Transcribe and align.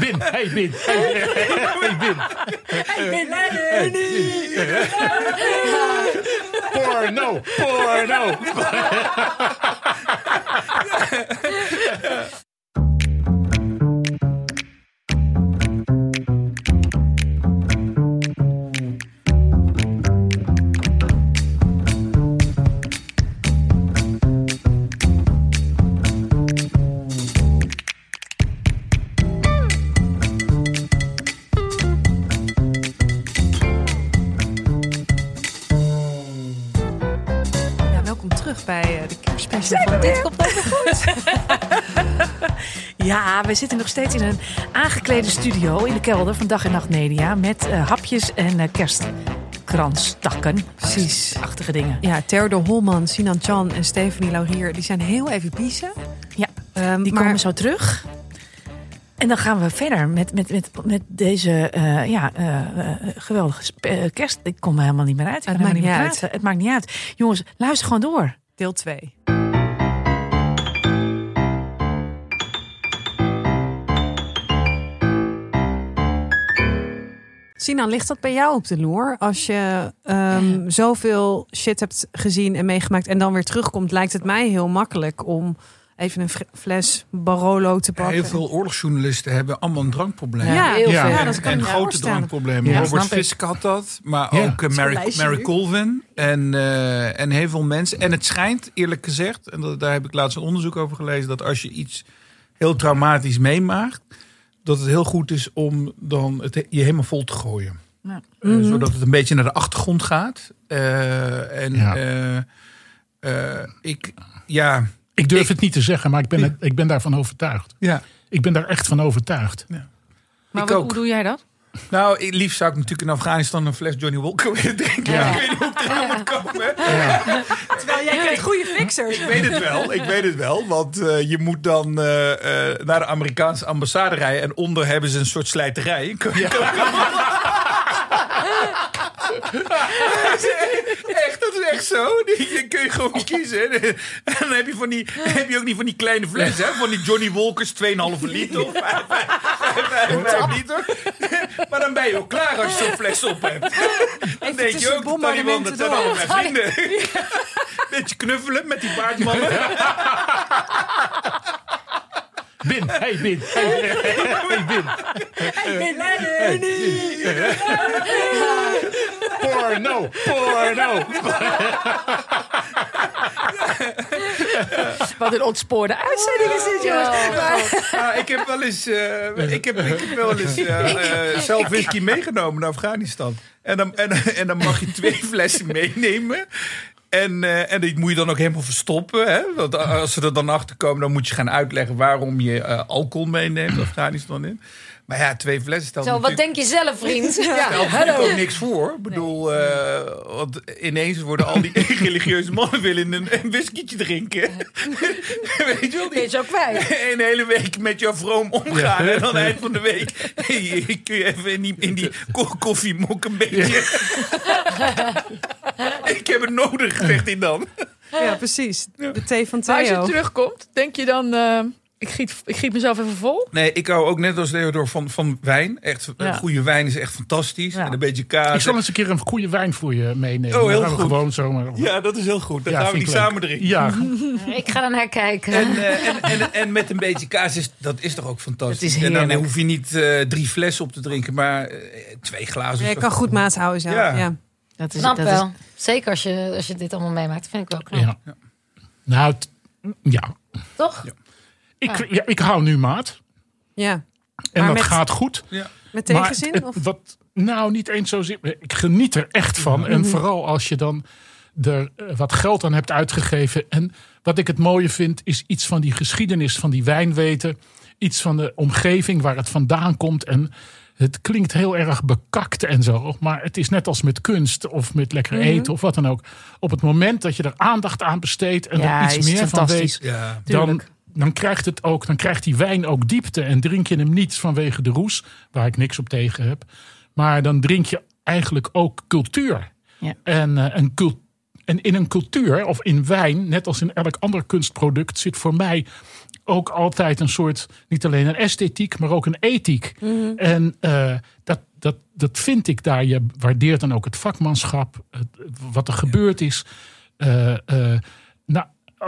Bin, 0.00 0.20
hey 0.20 0.48
Bin. 0.48 0.72
Hey, 0.72 1.24
hey 1.80 1.94
Bin. 2.00 2.16
Porno, 6.72 7.42
porno. 7.56 8.22
ja, 43.34 43.42
we 43.42 43.54
zitten 43.54 43.78
nog 43.78 43.88
steeds 43.88 44.14
in 44.14 44.22
een 44.22 44.38
aangeklede 44.72 45.30
studio 45.30 45.84
in 45.84 45.94
de 45.94 46.00
kelder 46.00 46.34
van 46.34 46.46
Dag 46.46 46.64
en 46.64 46.72
Nacht 46.72 46.88
Media. 46.88 47.34
Met 47.34 47.68
eh, 47.68 47.88
hapjes 47.88 48.34
en 48.34 48.60
eh 48.60 48.68
kerstkransdakken. 48.72 50.64
Precies. 50.74 51.34
Achtige 51.40 51.72
dingen. 51.72 51.98
Ja, 52.00 52.22
Theodor 52.26 52.66
Holman, 52.66 53.08
Sinan 53.08 53.38
Chan 53.40 53.72
en 53.72 53.84
Stephanie 53.84 54.30
Laurier, 54.30 54.72
die 54.72 54.82
zijn 54.82 55.00
heel 55.00 55.30
even 55.30 55.50
piezen. 55.50 55.92
Ja, 56.36 56.46
Ehm, 56.72 57.02
die 57.02 57.12
maar 57.12 57.22
komen 57.22 57.38
zo 57.38 57.52
terug. 57.52 58.06
En 59.16 59.28
dan 59.28 59.36
gaan 59.36 59.60
we 59.60 59.70
verder 59.70 60.08
met, 60.08 60.32
met, 60.32 60.50
met, 60.50 60.70
met 60.84 61.02
deze 61.06 61.70
eh, 61.70 62.06
ja, 62.06 62.32
geweldige 63.16 63.72
kerst. 64.12 64.40
Ik 64.42 64.56
kom 64.60 64.76
er 64.76 64.82
helemaal 64.82 65.04
niet 65.04 65.16
meer 65.16 65.26
uit. 65.26 65.42
Ik 65.42 65.48
Het 65.48 65.60
maakt 65.60 65.74
niet 65.74 65.82
praten. 65.82 66.28
Het 66.30 66.42
maakt 66.42 66.58
niet 66.58 66.70
uit. 66.70 67.12
Jongens, 67.16 67.42
luister 67.56 67.86
gewoon 67.86 68.02
door. 68.02 68.36
deel 68.54 68.72
2. 68.72 69.14
Sinan, 77.64 77.88
ligt 77.90 78.08
dat 78.08 78.20
bij 78.20 78.32
jou 78.32 78.54
op 78.54 78.66
de 78.66 78.78
loer? 78.80 79.16
Als 79.18 79.46
je 79.46 79.92
ehm, 80.02 80.68
zoveel 80.70 81.46
shit 81.56 81.80
hebt 81.80 82.06
gezien 82.12 82.56
en 82.56 82.64
meegemaakt 82.64 83.06
en 83.06 83.18
dan 83.18 83.32
weer 83.32 83.42
terugkomt, 83.44 83.92
lijkt 83.92 84.12
het 84.12 84.24
mij 84.24 84.48
heel 84.48 84.68
makkelijk 84.68 85.26
om 85.26 85.56
even 85.96 86.20
een 86.22 86.28
fles 86.52 87.04
Barolo 87.10 87.78
te 87.78 87.92
pakken. 87.92 88.14
Heel 88.14 88.24
veel 88.24 88.50
oorlogsjournalisten 88.50 89.32
hebben 89.32 89.58
allemaal 89.58 89.82
een 89.82 89.90
drankprobleem. 89.90 90.52
Ja, 90.52 90.72
heel 90.74 90.90
Ja. 90.90 91.00
veel. 91.06 91.10
Ja, 91.16 91.24
dat 91.24 91.40
kan 91.40 91.52
en 91.52 91.62
grote 91.62 91.98
drankproblemen. 92.00 92.70
Ja, 92.72 92.80
Robert. 92.80 93.04
Fisk 93.04 93.40
had 93.40 93.62
dat, 93.62 94.00
maar 94.02 94.34
Ja. 94.36 94.42
ook 94.44 94.62
eh, 94.62 94.68
Mary, 94.76 95.12
Mary. 95.16 95.40
Colvin 95.42 96.02
en, 96.14 96.54
eh, 96.54 97.20
en 97.20 97.30
heel 97.30 97.48
veel 97.48 97.62
mensen. 97.62 98.00
En 98.00 98.12
het 98.12 98.24
schijnt, 98.24 98.70
eerlijk 98.74 99.04
gezegd, 99.04 99.50
en 99.50 99.60
dat, 99.60 99.80
daar 99.80 99.92
heb 99.92 100.04
ik 100.04 100.14
laatst 100.14 100.36
een 100.36 100.42
onderzoek 100.42 100.76
over 100.76 100.96
gelezen, 100.96 101.28
dat 101.28 101.42
als 101.42 101.62
je 101.62 101.68
iets 101.68 102.04
heel 102.58 102.76
traumatisch 102.76 103.38
meemaakt, 103.38 104.00
dat 104.64 104.78
het 104.78 104.86
heel 104.86 105.04
goed 105.04 105.30
is 105.30 105.48
om 105.52 105.92
dan 105.96 106.42
het 106.42 106.66
je 106.70 106.80
helemaal 106.80 107.02
vol 107.02 107.24
te 107.24 107.32
gooien. 107.32 107.78
Ja. 108.02 108.20
Eh, 108.40 108.50
Mhm. 108.50 108.64
zodat 108.64 108.92
het 108.92 109.02
een 109.02 109.10
beetje 109.10 109.34
naar 109.34 109.44
de 109.44 109.52
achtergrond 109.52 110.02
gaat. 110.02 110.52
Eh, 110.66 111.62
en 111.64 111.74
Ja. 111.74 111.96
eh, 113.20 113.62
ik, 113.80 114.12
ja, 114.46 114.86
Ik 115.14 115.28
durf 115.28 115.42
Ik- 115.42 115.48
het 115.48 115.60
niet 115.60 115.72
te 115.72 115.80
zeggen, 115.80 116.10
maar 116.10 116.20
ik 116.22 116.28
ben, 116.28 116.56
ik 116.60 116.74
ben 116.74 116.86
daarvan 116.86 117.16
overtuigd. 117.16 117.74
ja. 117.78 118.02
Ik 118.28 118.40
ben 118.42 118.52
daar 118.52 118.64
echt 118.64 118.86
van 118.86 119.00
overtuigd. 119.02 119.64
Maar 119.68 119.78
Ik 120.62 120.68
wat- 120.68 120.72
ook. 120.72 120.84
hoe 120.84 120.92
doe 120.94 121.06
jij 121.06 121.22
dat? 121.22 121.44
Nou, 121.88 122.18
ik- 122.18 122.34
liefst 122.34 122.56
zou 122.56 122.70
ik 122.70 122.76
natuurlijk 122.76 123.08
in 123.08 123.14
Afghanistan 123.14 123.66
een 123.66 123.74
fles 123.74 123.94
Johnny 123.98 124.18
Walker 124.20 124.52
willen 124.62 124.76
drinken. 124.76 125.12
Ja. 125.12 125.26
Ik 125.30 125.38
weet 125.40 125.48
niet 125.50 125.58
hoe 125.58 125.68
ik 125.68 125.78
erin 125.80 126.06
moet 126.06 126.22
komen. 126.22 126.74
Terwijl 127.78 128.04
jij 128.04 128.16
krijgt 128.18 128.42
goede 128.42 128.64
fixers. 128.76 129.18
Ik 129.18 129.26
weet 129.26 129.44
het 129.50 129.58
wel, 129.58 129.92
ik 129.92 130.02
weet 130.04 130.24
het 130.24 130.34
wel. 130.36 130.66
Want 130.68 131.00
eh, 131.00 131.30
je 131.30 131.38
moet 131.38 131.62
dan 131.62 131.98
eh, 132.00 132.32
eh, 132.70 132.78
naar 132.84 132.98
de 132.98 133.06
Amerikaanse 133.06 133.66
ambassade 133.66 134.14
rijden. 134.14 134.42
En 134.42 134.56
onder 134.56 134.86
hebben 134.86 135.10
ze 135.10 135.18
een 135.18 135.26
soort 135.26 135.48
slijterij. 135.48 136.14
Kun 136.18 136.32
je- 136.38 136.48
Dat 140.22 140.38
is 140.38 140.46
echt, 141.14 141.40
dat 141.40 141.53
is 141.64 141.70
echt 141.70 141.84
zo. 141.84 142.08
Die, 142.26 142.36
die 142.36 142.68
kun 142.68 142.82
je 142.82 142.90
gewoon 142.90 143.24
kiezen. 143.24 143.70
En 144.24 144.36
dan 144.38 144.52
heb 144.52 144.66
je, 144.66 144.74
van 144.74 144.88
die, 144.88 145.06
heb 145.12 145.48
je 145.48 145.56
ook 145.56 145.64
niet 145.64 145.76
van 145.76 145.84
die 145.84 145.96
kleine 145.96 146.28
flessen. 146.28 146.64
Hè? 146.64 146.72
Van 146.72 146.90
die 146.90 147.00
Johnny 147.02 147.32
Walkers 147.32 147.72
2,5 147.72 147.78
liter 148.20 148.64
of 148.64 148.72
5, 148.72 149.02
5 150.24 150.54
liter. 150.56 150.84
Maar 151.70 151.80
dan 151.80 151.94
ben 151.94 152.06
je 152.06 152.16
ook 152.18 152.28
klaar 152.28 152.62
als 152.62 152.78
je 152.78 152.84
zo'n 152.84 152.96
fles 152.96 153.24
op 153.24 153.42
hebt. 153.42 153.74
Dan 154.38 154.56
denk 154.56 154.78
je 154.78 154.94
ook, 154.94 155.20
dat 155.20 155.64
dat 155.64 155.76
zijn 155.76 155.90
allemaal 155.90 156.14
mijn 156.14 156.28
vrienden. 156.28 156.72
Beetje 157.90 158.16
knuffelen 158.16 158.66
met 158.66 158.80
die 158.80 158.94
baardmannen. 158.96 159.50
Bin, 162.64 162.88
hey 162.88 163.16
Bin. 163.22 163.40
Hey, 163.54 163.80
hey 163.82 164.64
Bin. 164.66 164.84
Porno, 169.40 170.08
porno. 170.24 171.04
Wat 175.18 175.34
een 175.34 175.42
ontspoorde 175.42 175.96
uitzending 176.08 176.52
is 176.52 176.64
dit, 176.64 176.82
jongens. 176.82 177.08
Maar- 177.92 178.18
ik 178.18 178.28
heb 178.28 178.46
wel 178.46 178.62
eens, 178.62 178.86
eh, 178.86 179.52
ik 179.52 179.64
heb, 179.64 179.78
ik 179.78 179.98
heb 180.08 180.16
wel 180.16 180.38
eens 180.38 180.56
eh, 180.64 181.32
eh, 181.34 181.38
zelf 181.40 181.68
whisky 181.68 181.98
meegenomen 182.00 182.60
naar 182.60 182.70
Afghanistan. 182.70 183.36
En 183.62 183.76
dan, 183.76 183.96
en, 183.96 184.10
en 184.36 184.46
dan 184.46 184.56
mag 184.56 184.80
je 184.80 184.92
twee 184.92 185.20
flessen 185.30 185.66
meenemen. 185.66 186.46
En, 187.22 187.44
eh, 187.44 187.72
en 187.72 187.80
die 187.80 187.98
moet 187.98 188.10
je 188.10 188.16
dan 188.16 188.30
ook 188.30 188.38
helemaal 188.38 188.62
verstoppen. 188.62 189.32
Hè? 189.32 189.40
Want 189.56 189.76
als 189.76 190.12
ze 190.12 190.20
er 190.20 190.32
dan 190.32 190.48
achter 190.48 190.76
komen, 190.76 191.00
dan 191.00 191.12
moet 191.12 191.28
je 191.28 191.34
gaan 191.34 191.50
uitleggen 191.50 191.96
waarom 191.96 192.40
je 192.40 192.60
eh, 192.60 192.82
alcohol 192.86 193.26
meeneemt 193.26 193.80
Afghanistan 193.80 194.44
in. 194.44 194.60
Maar 195.06 195.18
ja, 195.18 195.36
twee 195.36 195.60
flessen 195.60 195.88
stelt 195.88 196.06
Zo, 196.06 196.12
wat 196.12 196.20
natuurlijk- 196.20 196.54
denk 196.54 196.66
je 196.68 196.74
zelf, 196.76 196.98
vriend? 196.98 197.34
Ja, 197.44 197.66
stelt 197.66 197.90
natuurlijk 197.90 198.18
ook 198.30 198.36
niks 198.36 198.56
voor. 198.56 198.94
Ik 198.96 199.02
bedoel, 199.02 199.54
eh, 199.54 200.00
want 200.26 200.60
ineens 200.80 201.20
worden 201.20 201.46
al 201.46 201.60
die 201.60 201.72
religieuze 202.02 202.52
mannen 202.52 202.80
willen 202.80 203.12
een, 203.12 203.28
een 203.30 203.50
whiskietje 203.50 203.96
drinken. 203.96 204.40
Weet 205.80 205.92
je 205.92 205.98
wel? 205.98 206.08
Ben 206.08 206.20
je 206.20 206.20
Die, 206.20 206.28
zo 206.28 206.42
kwijt? 206.42 206.90
een 207.12 207.20
hele 207.20 207.46
week 207.46 207.78
met 207.78 208.00
jouw 208.00 208.14
vroom 208.14 208.52
omgaan. 208.52 209.08
En 209.08 209.20
aan 209.22 209.26
het 209.26 209.36
eind 209.36 209.60
van 209.60 209.72
de 209.72 209.80
week 209.80 210.32
hey, 210.34 211.00
kun 211.04 211.16
je 211.16 211.24
even 211.24 211.52
in 211.52 211.62
die, 211.62 211.74
in 211.78 211.94
die 211.94 212.10
ko- 212.32 212.54
koffiemok 212.58 213.24
een 213.24 213.36
beetje... 213.36 213.62
Ik 216.04 216.26
heb 216.26 216.40
het 216.40 216.50
nodig, 216.50 216.96
zegt 216.96 217.24
hij 217.26 217.38
dan. 217.38 217.66
Ja, 218.10 218.34
precies. 218.34 218.86
De 218.96 219.22
thee 219.26 219.48
van 219.48 219.62
Maar 219.66 219.78
als 219.78 219.88
je 219.88 219.94
Theo. 219.94 220.04
terugkomt, 220.06 220.68
denk 220.72 220.96
je 220.96 221.04
dan... 221.04 221.34
eh, 221.34 221.60
ik, 222.08 222.12
giet, 222.14 222.42
ik 222.44 222.56
giet 222.56 222.72
mezelf 222.72 222.98
even 222.98 223.16
vol? 223.16 223.48
Nee, 223.50 223.72
ik 223.72 223.86
hou 223.86 224.06
ook 224.06 224.18
net 224.18 224.38
als 224.38 224.50
Theodor 224.50 224.88
van, 224.88 225.10
van 225.10 225.38
wijn. 225.40 225.78
Echt, 225.80 226.12
Ja. 226.16 226.32
goede 226.32 226.62
wijn 226.62 226.86
is 226.86 226.96
echt 226.96 227.12
fantastisch. 227.12 227.74
Ja. 227.74 227.86
En 227.86 227.92
een 227.92 227.98
beetje 227.98 228.22
kaas. 228.24 228.54
Ik 228.54 228.60
zal 228.60 228.74
eens 228.76 228.88
een 228.88 228.94
keer 228.94 229.10
een 229.10 229.18
goede 229.18 229.48
wijn 229.48 229.72
voor 229.72 229.94
je 229.94 230.12
meenemen. 230.16 230.62
Oh, 230.62 230.68
heel 230.68 230.80
Dan 230.80 230.90
goed. 230.90 231.00
gewoon 231.00 231.32
zomaar. 231.32 231.66
Ja, 231.74 232.00
dat 232.00 232.16
is 232.16 232.24
heel 232.24 232.40
goed. 232.40 232.64
Dan 232.64 232.72
Ja, 232.72 232.82
gaan 232.82 232.92
we 232.92 232.98
die 232.98 233.08
samen 233.08 233.40
drinken. 233.40 233.66
Ja, 233.66 233.86
Ik 234.60 234.70
ga 234.70 234.84
er 234.84 234.90
naar 234.90 235.08
kijken. 235.08 235.52
En, 235.52 235.76
eh, 235.76 236.06
en, 236.08 236.22
en, 236.22 236.52
en 236.52 236.72
met 236.72 236.90
een 236.90 236.96
beetje 236.96 237.26
kaas, 237.28 237.56
is, 237.56 237.70
dat 237.78 237.96
is 238.00 238.14
toch 238.14 238.26
ook 238.26 238.40
fantastisch. 238.40 238.96
Is 238.96 239.02
en 239.02 239.12
dan 239.12 239.32
hoef 239.32 239.56
je 239.56 239.64
niet 239.64 239.94
eh, 239.94 240.20
drie 240.20 240.48
flessen 240.48 240.84
op 240.84 240.92
te 240.92 241.00
drinken, 241.00 241.34
maar 241.34 241.64
eh, 241.66 242.16
twee 242.20 242.46
glazen. 242.46 242.88
Je 242.88 242.94
kan 242.96 243.10
goed 243.10 243.30
maat 243.30 243.54
houden 243.54 243.80
zelf. 243.80 243.94
Ja. 243.94 244.16
Ja. 244.16 244.36
Dat 244.76 244.94
is, 244.94 245.00
Snap 245.00 245.16
dat 245.16 245.26
is- 245.26 245.32
wel. 245.32 245.52
Zeker 245.74 246.10
als 246.10 246.22
je, 246.22 246.52
als 246.56 246.66
je 246.66 246.74
dit 246.74 246.92
allemaal 246.92 247.10
meemaakt. 247.12 247.48
vind 247.48 247.62
ik 247.62 247.70
wel 247.70 247.82
knap. 247.82 248.18
ja. 248.24 248.34
Nou, 249.04 249.34
ja. 250.02 250.36
Toch? 250.76 251.04
Ik, 251.90 252.06
ja, 252.10 252.22
ik 252.26 252.38
hou 252.38 252.62
nu 252.62 252.78
maat. 252.78 253.20
Ja. 253.74 253.92
En 253.92 254.04
Maar 254.52 254.64
dat 254.66 254.74
met- 254.74 254.82
gaat 254.84 255.10
goed. 255.10 255.44
Met 255.50 255.68
Maar 255.92 256.02
tegenzin? 256.02 256.52
het- 256.52 256.64
Of? 256.64 256.76
wat, 256.82 257.18
nou, 257.34 257.70
niet 257.70 257.88
eens 257.88 258.08
zozeer. 258.10 258.38
Ik 258.42 258.72
geniet 258.72 259.14
er 259.14 259.26
echt 259.30 259.58
van. 259.58 259.86
En 259.86 260.06
vooral 260.06 260.46
als 260.46 260.68
je 260.68 260.76
dan 260.76 261.04
er 261.62 261.90
eh, 261.96 262.16
wat 262.16 262.32
geld 262.32 262.64
aan 262.64 262.72
hebt 262.72 262.90
uitgegeven. 262.90 263.64
En 263.68 263.92
wat 264.22 264.38
ik 264.38 264.46
het 264.46 264.58
mooie 264.58 264.88
vind, 264.88 265.20
is 265.24 265.44
iets 265.46 265.66
van 265.66 265.80
die 265.80 265.92
geschiedenis 265.92 266.56
van 266.58 266.70
die 266.70 266.84
wijn 266.84 267.14
weten. 267.14 267.58
Iets 267.98 268.20
van 268.22 268.36
de 268.36 268.52
omgeving 268.54 269.22
waar 269.22 269.36
het 269.36 269.48
vandaan 269.48 269.96
komt. 269.96 270.24
En 270.24 270.50
het 270.94 271.20
klinkt 271.20 271.52
heel 271.52 271.76
erg 271.76 272.04
bekakt 272.04 272.64
en 272.64 272.82
zo. 272.82 273.16
Maar 273.20 273.42
het 273.42 273.56
is 273.56 273.68
net 273.68 273.86
als 273.86 274.02
met 274.02 274.20
kunst 274.20 274.68
of 274.68 274.94
met 274.94 275.12
lekker 275.12 275.38
eten 275.40 275.72
of 275.72 275.80
wat 275.80 275.94
dan 275.94 276.06
ook. 276.08 276.24
Op 276.58 276.70
het 276.70 276.82
moment 276.82 277.22
dat 277.22 277.36
je 277.36 277.42
er 277.42 277.54
aandacht 277.56 278.02
aan 278.02 278.20
besteedt 278.20 278.66
en 278.66 278.78
Ja, 278.78 279.10
er 279.10 279.16
iets 279.16 279.26
meer 279.26 279.38
van 279.38 279.48
fantastisch. 279.48 279.98
weet 279.98 280.10
Ja. 280.10 280.42
dan, 280.44 280.64
Tuurlijk. 280.66 280.92
Dan 281.14 281.32
krijgt 281.32 281.64
het 281.64 281.82
ook, 281.82 282.06
dan 282.06 282.16
krijgt 282.16 282.44
die 282.44 282.56
wijn 282.56 282.86
ook 282.86 283.08
diepte. 283.08 283.42
En 283.42 283.60
drink 283.60 283.86
je 283.86 283.96
hem 283.96 284.12
niet 284.12 284.34
vanwege 284.36 284.82
de 284.82 284.90
roes, 284.90 285.24
waar 285.50 285.66
ik 285.66 285.76
niks 285.76 285.98
op 285.98 286.08
tegen 286.08 286.48
heb. 286.48 286.64
Maar 287.14 287.42
dan 287.42 287.60
drink 287.60 287.86
je 287.86 288.02
eigenlijk 288.22 288.68
ook 288.72 289.04
cultuur. 289.08 289.72
Ja. 289.98 290.14
En, 290.22 290.58
eh, 290.58 290.76
en 290.78 290.94
cul- 290.94 291.22
en 291.64 291.80
in 291.80 291.94
een 291.94 292.08
cultuur 292.08 292.64
of 292.66 292.82
in 292.82 293.06
wijn, 293.06 293.48
net 293.48 293.66
als 293.66 293.80
in 293.82 293.92
elk 293.94 294.16
ander 294.20 294.44
kunstproduct, 294.44 295.18
zit 295.18 295.36
voor 295.36 295.54
mij 295.54 295.86
ook 296.44 296.68
altijd 296.68 297.20
een 297.20 297.28
soort, 297.28 297.66
niet 297.88 298.04
alleen 298.06 298.26
een 298.26 298.34
esthetiek, 298.36 298.98
maar 298.98 299.10
ook 299.10 299.26
een 299.26 299.36
ethiek. 299.40 299.94
En 300.36 300.74
eh, 300.80 301.14
dat, 301.44 301.60
dat, 301.78 301.96
dat 302.14 302.38
vind 302.38 302.68
ik 302.68 302.82
daar. 302.82 303.04
Je 303.04 303.26
waardeert 303.38 303.80
dan 303.80 303.92
ook 303.94 304.04
het 304.04 304.16
vakmanschap, 304.16 305.04
het- 305.10 305.26
wat 305.72 305.88
er 305.88 305.94
gebeurd 305.94 306.40
is. 306.40 306.64
Eh, 307.16 307.54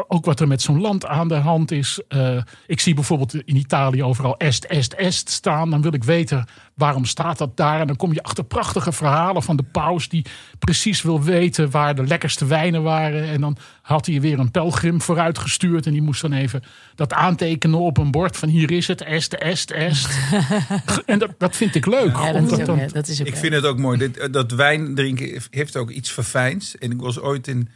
ook 0.09 0.25
wat 0.25 0.41
er 0.41 0.49
met 0.49 0.63
zo'n 0.63 0.81
land 0.81 1.07
aan 1.07 1.29
de 1.29 1.35
hand 1.35 1.71
is. 1.71 2.01
Eh, 2.09 2.43
ik 2.67 2.81
zie 2.81 2.95
bijvoorbeeld 2.95 3.35
in 3.35 3.57
Italië 3.57 4.03
overal 4.03 4.37
est, 4.37 4.65
est, 4.65 4.93
est 4.95 5.31
staan. 5.31 5.71
Dan 5.71 5.83
wil 5.83 5.93
ik 5.95 6.05
weten 6.05 6.45
waarom 6.75 7.05
staat 7.05 7.39
dat 7.39 7.57
daar. 7.57 7.81
En 7.81 7.87
dan 7.87 7.97
kom 7.97 8.13
je 8.13 8.23
achter 8.23 8.45
prachtige 8.45 8.93
verhalen 8.93 9.43
van 9.43 9.57
de 9.57 9.63
paus 9.63 10.09
die 10.09 10.25
precies 10.59 11.03
wil 11.03 11.23
weten 11.23 11.71
waar 11.71 11.95
de 11.95 12.07
lekkerste 12.07 12.47
wijnen 12.47 12.83
waren. 12.83 13.29
En 13.29 13.41
dan 13.41 13.57
had 13.83 14.07
hij 14.07 14.21
weer 14.21 14.39
een 14.39 14.51
pelgrim 14.51 15.01
vooruitgestuurd. 15.01 15.87
En 15.87 15.93
die 15.93 16.03
moest 16.03 16.23
dan 16.23 16.33
even 16.33 16.63
dat 16.95 17.13
aantekenen 17.13 17.79
op 17.79 17.99
een 17.99 18.11
bord 18.11 18.37
van 18.37 18.49
hier 18.49 18.71
is 18.71 18.87
het, 18.87 19.03
est, 19.03 19.35
est, 19.35 19.71
est. 19.71 20.09
en 21.07 21.19
dat, 21.19 21.31
dat 21.39 21.57
vind 21.57 21.75
ik 21.75 21.87
leuk. 21.87 22.17
Ja, 22.17 22.33
dat 22.33 22.41
omdat 22.41 22.59
is 22.59 22.69
ook, 22.69 22.79
dan- 22.79 22.89
dat 22.93 23.09
is 23.09 23.21
ook 23.21 23.27
Ik 23.27 23.37
vind 23.37 23.55
het 23.55 23.65
ook 23.65 23.79
mooi. 23.79 23.99
Dit, 23.99 24.17
eh, 24.17 24.33
dat 24.33 24.53
wijn 24.53 24.95
drinken 24.95 25.43
heeft 25.51 25.77
ook 25.77 25.91
iets 25.91 26.11
verfijns. 26.13 26.79
En 26.79 26.91
ik 26.91 27.01
was 27.01 27.21
ooit 27.21 27.49
in 27.49 27.69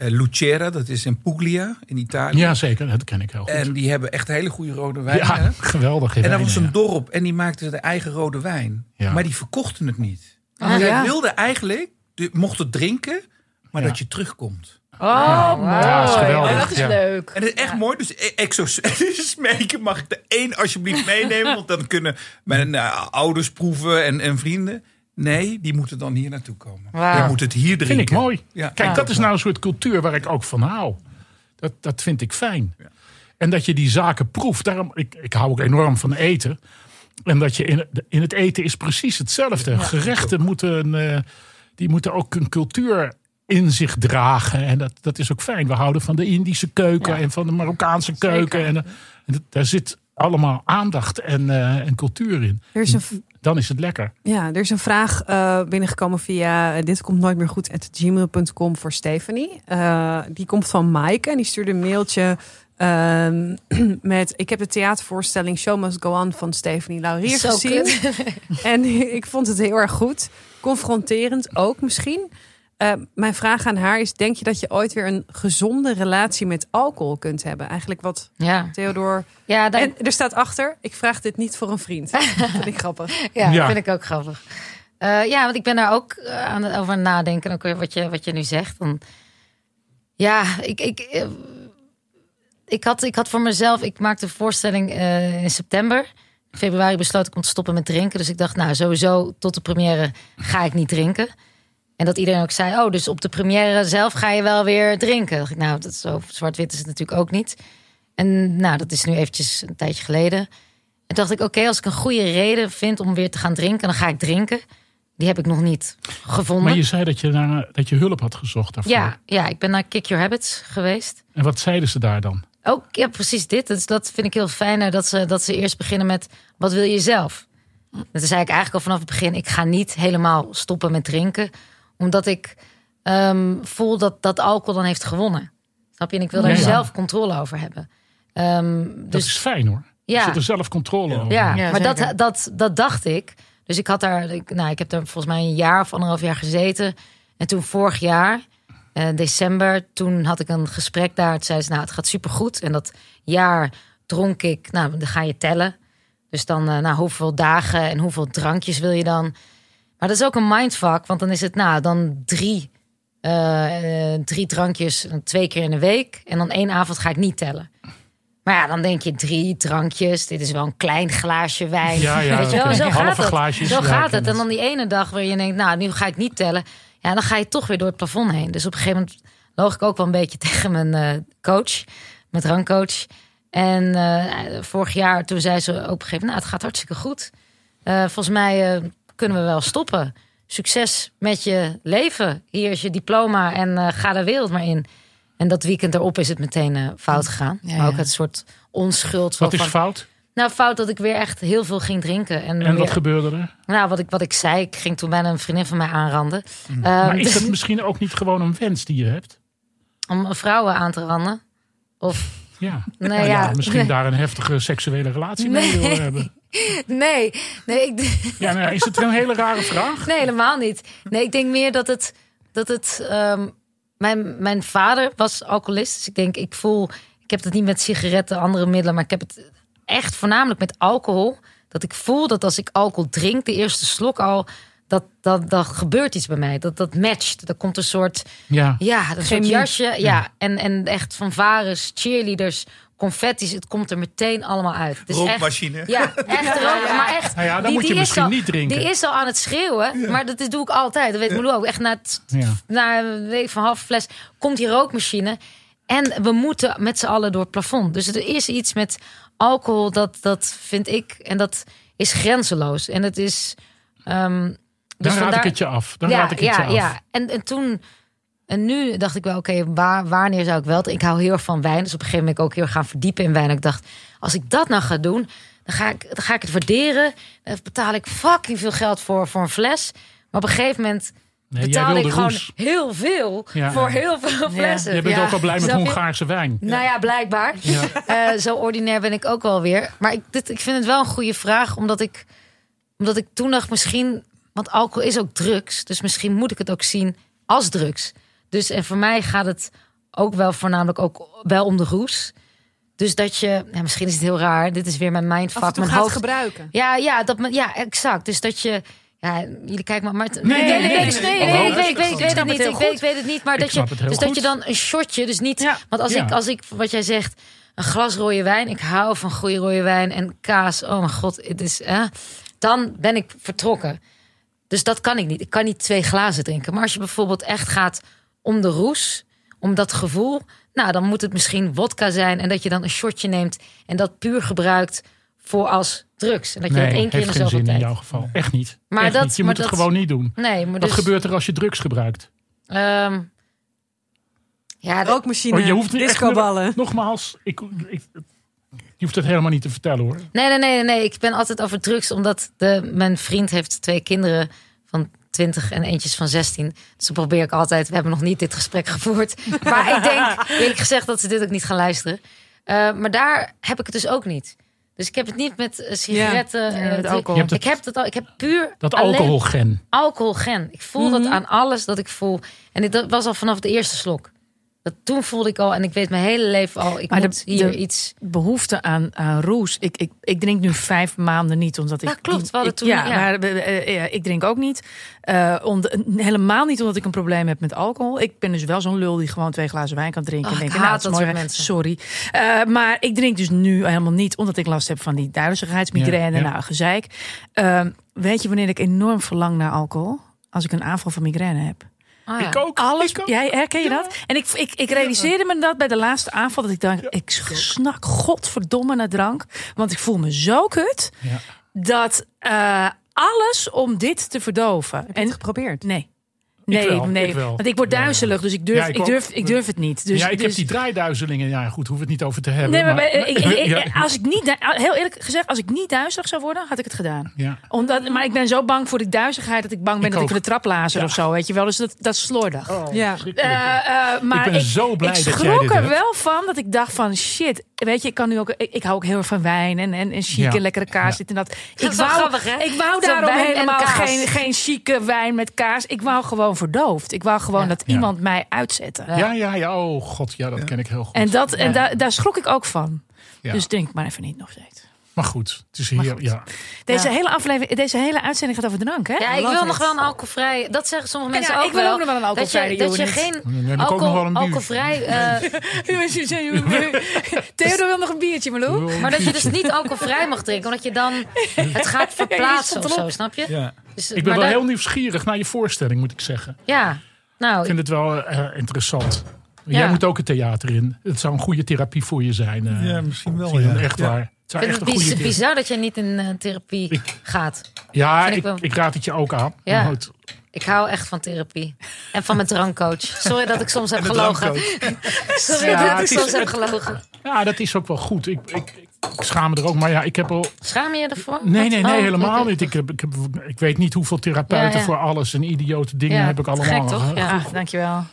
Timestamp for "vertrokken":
323.38-324.00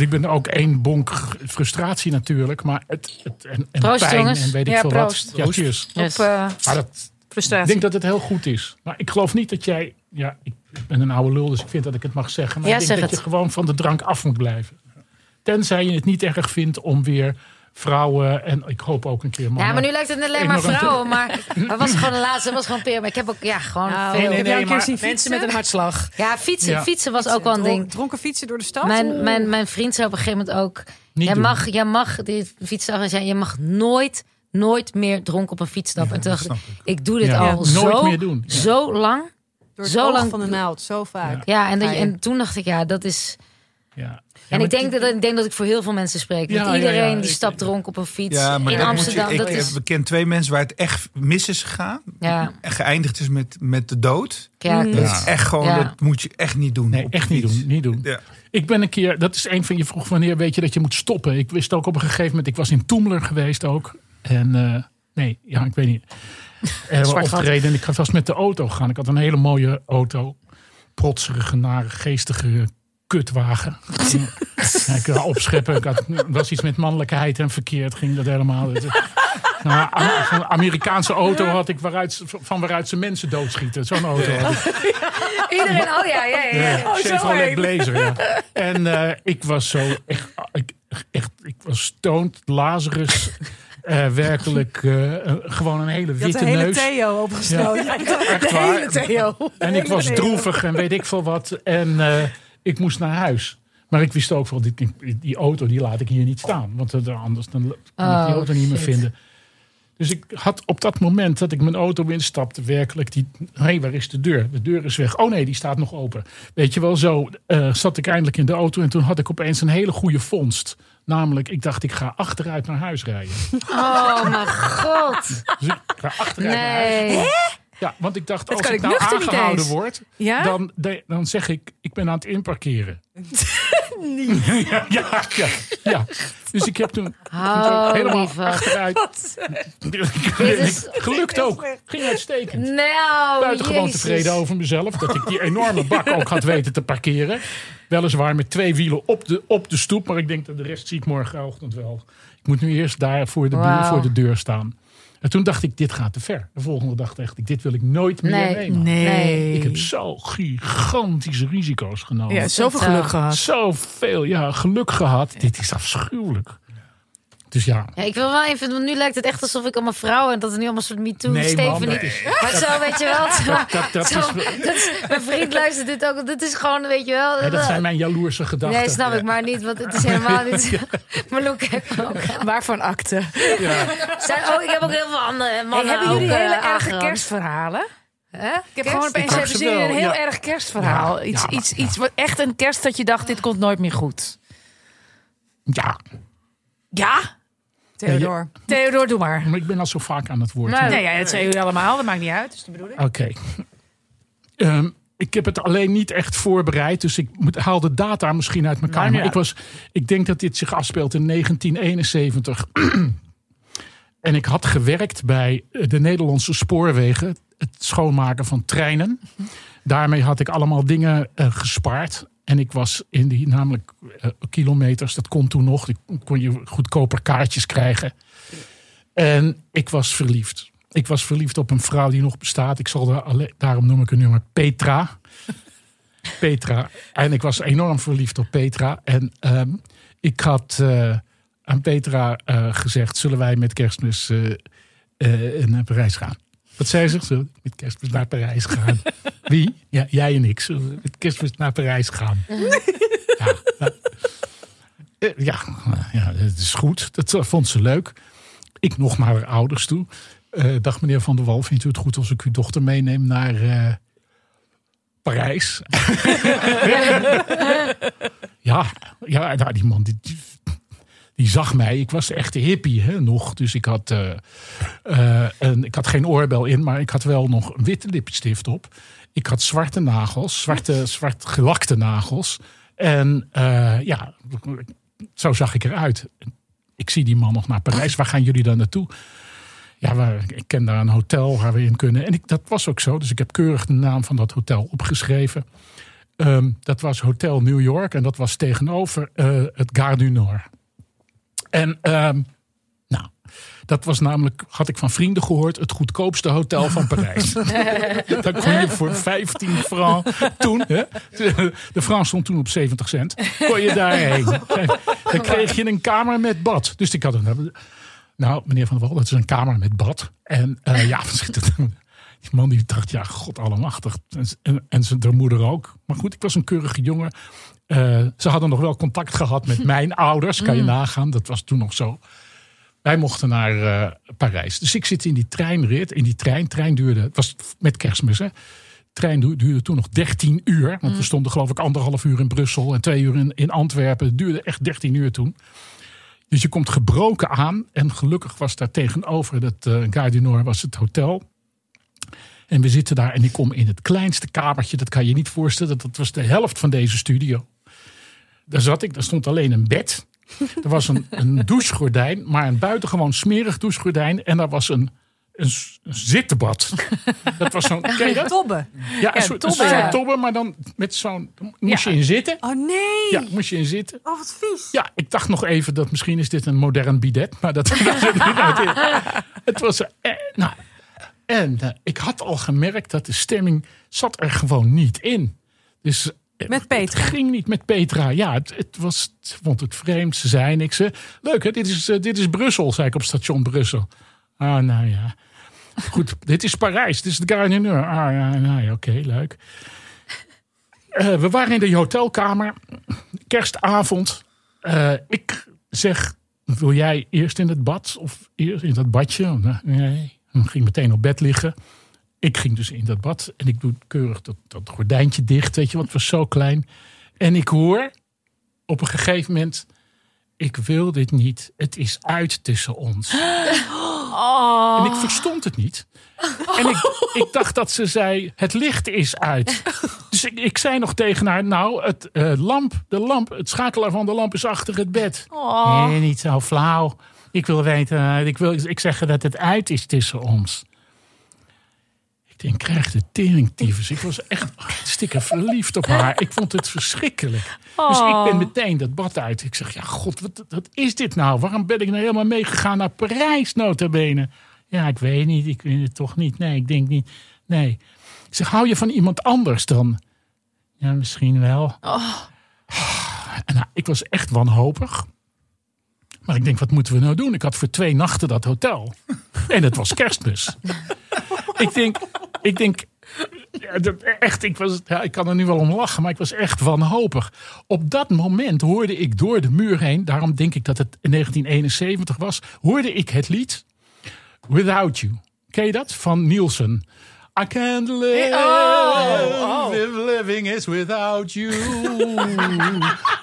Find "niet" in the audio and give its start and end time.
9.34-9.50, 16.04-16.22, 31.14-31.24, 56.56-56.74, 57.28-57.42, 57.66-57.82, 65.86-66.04, 106.24-106.38, 108.52-108.68, 179.42-179.62, 180.44-180.78, 202.20-202.30, 205.92-206.10, 355.34-355.48, 378.34-379.42, 384.94-385.18, 387.50-387.66, 421.30-421.72, 425.76-426.06, 436.20-436.40, 455.46-455.66, 456.36-456.58, 457.08-457.30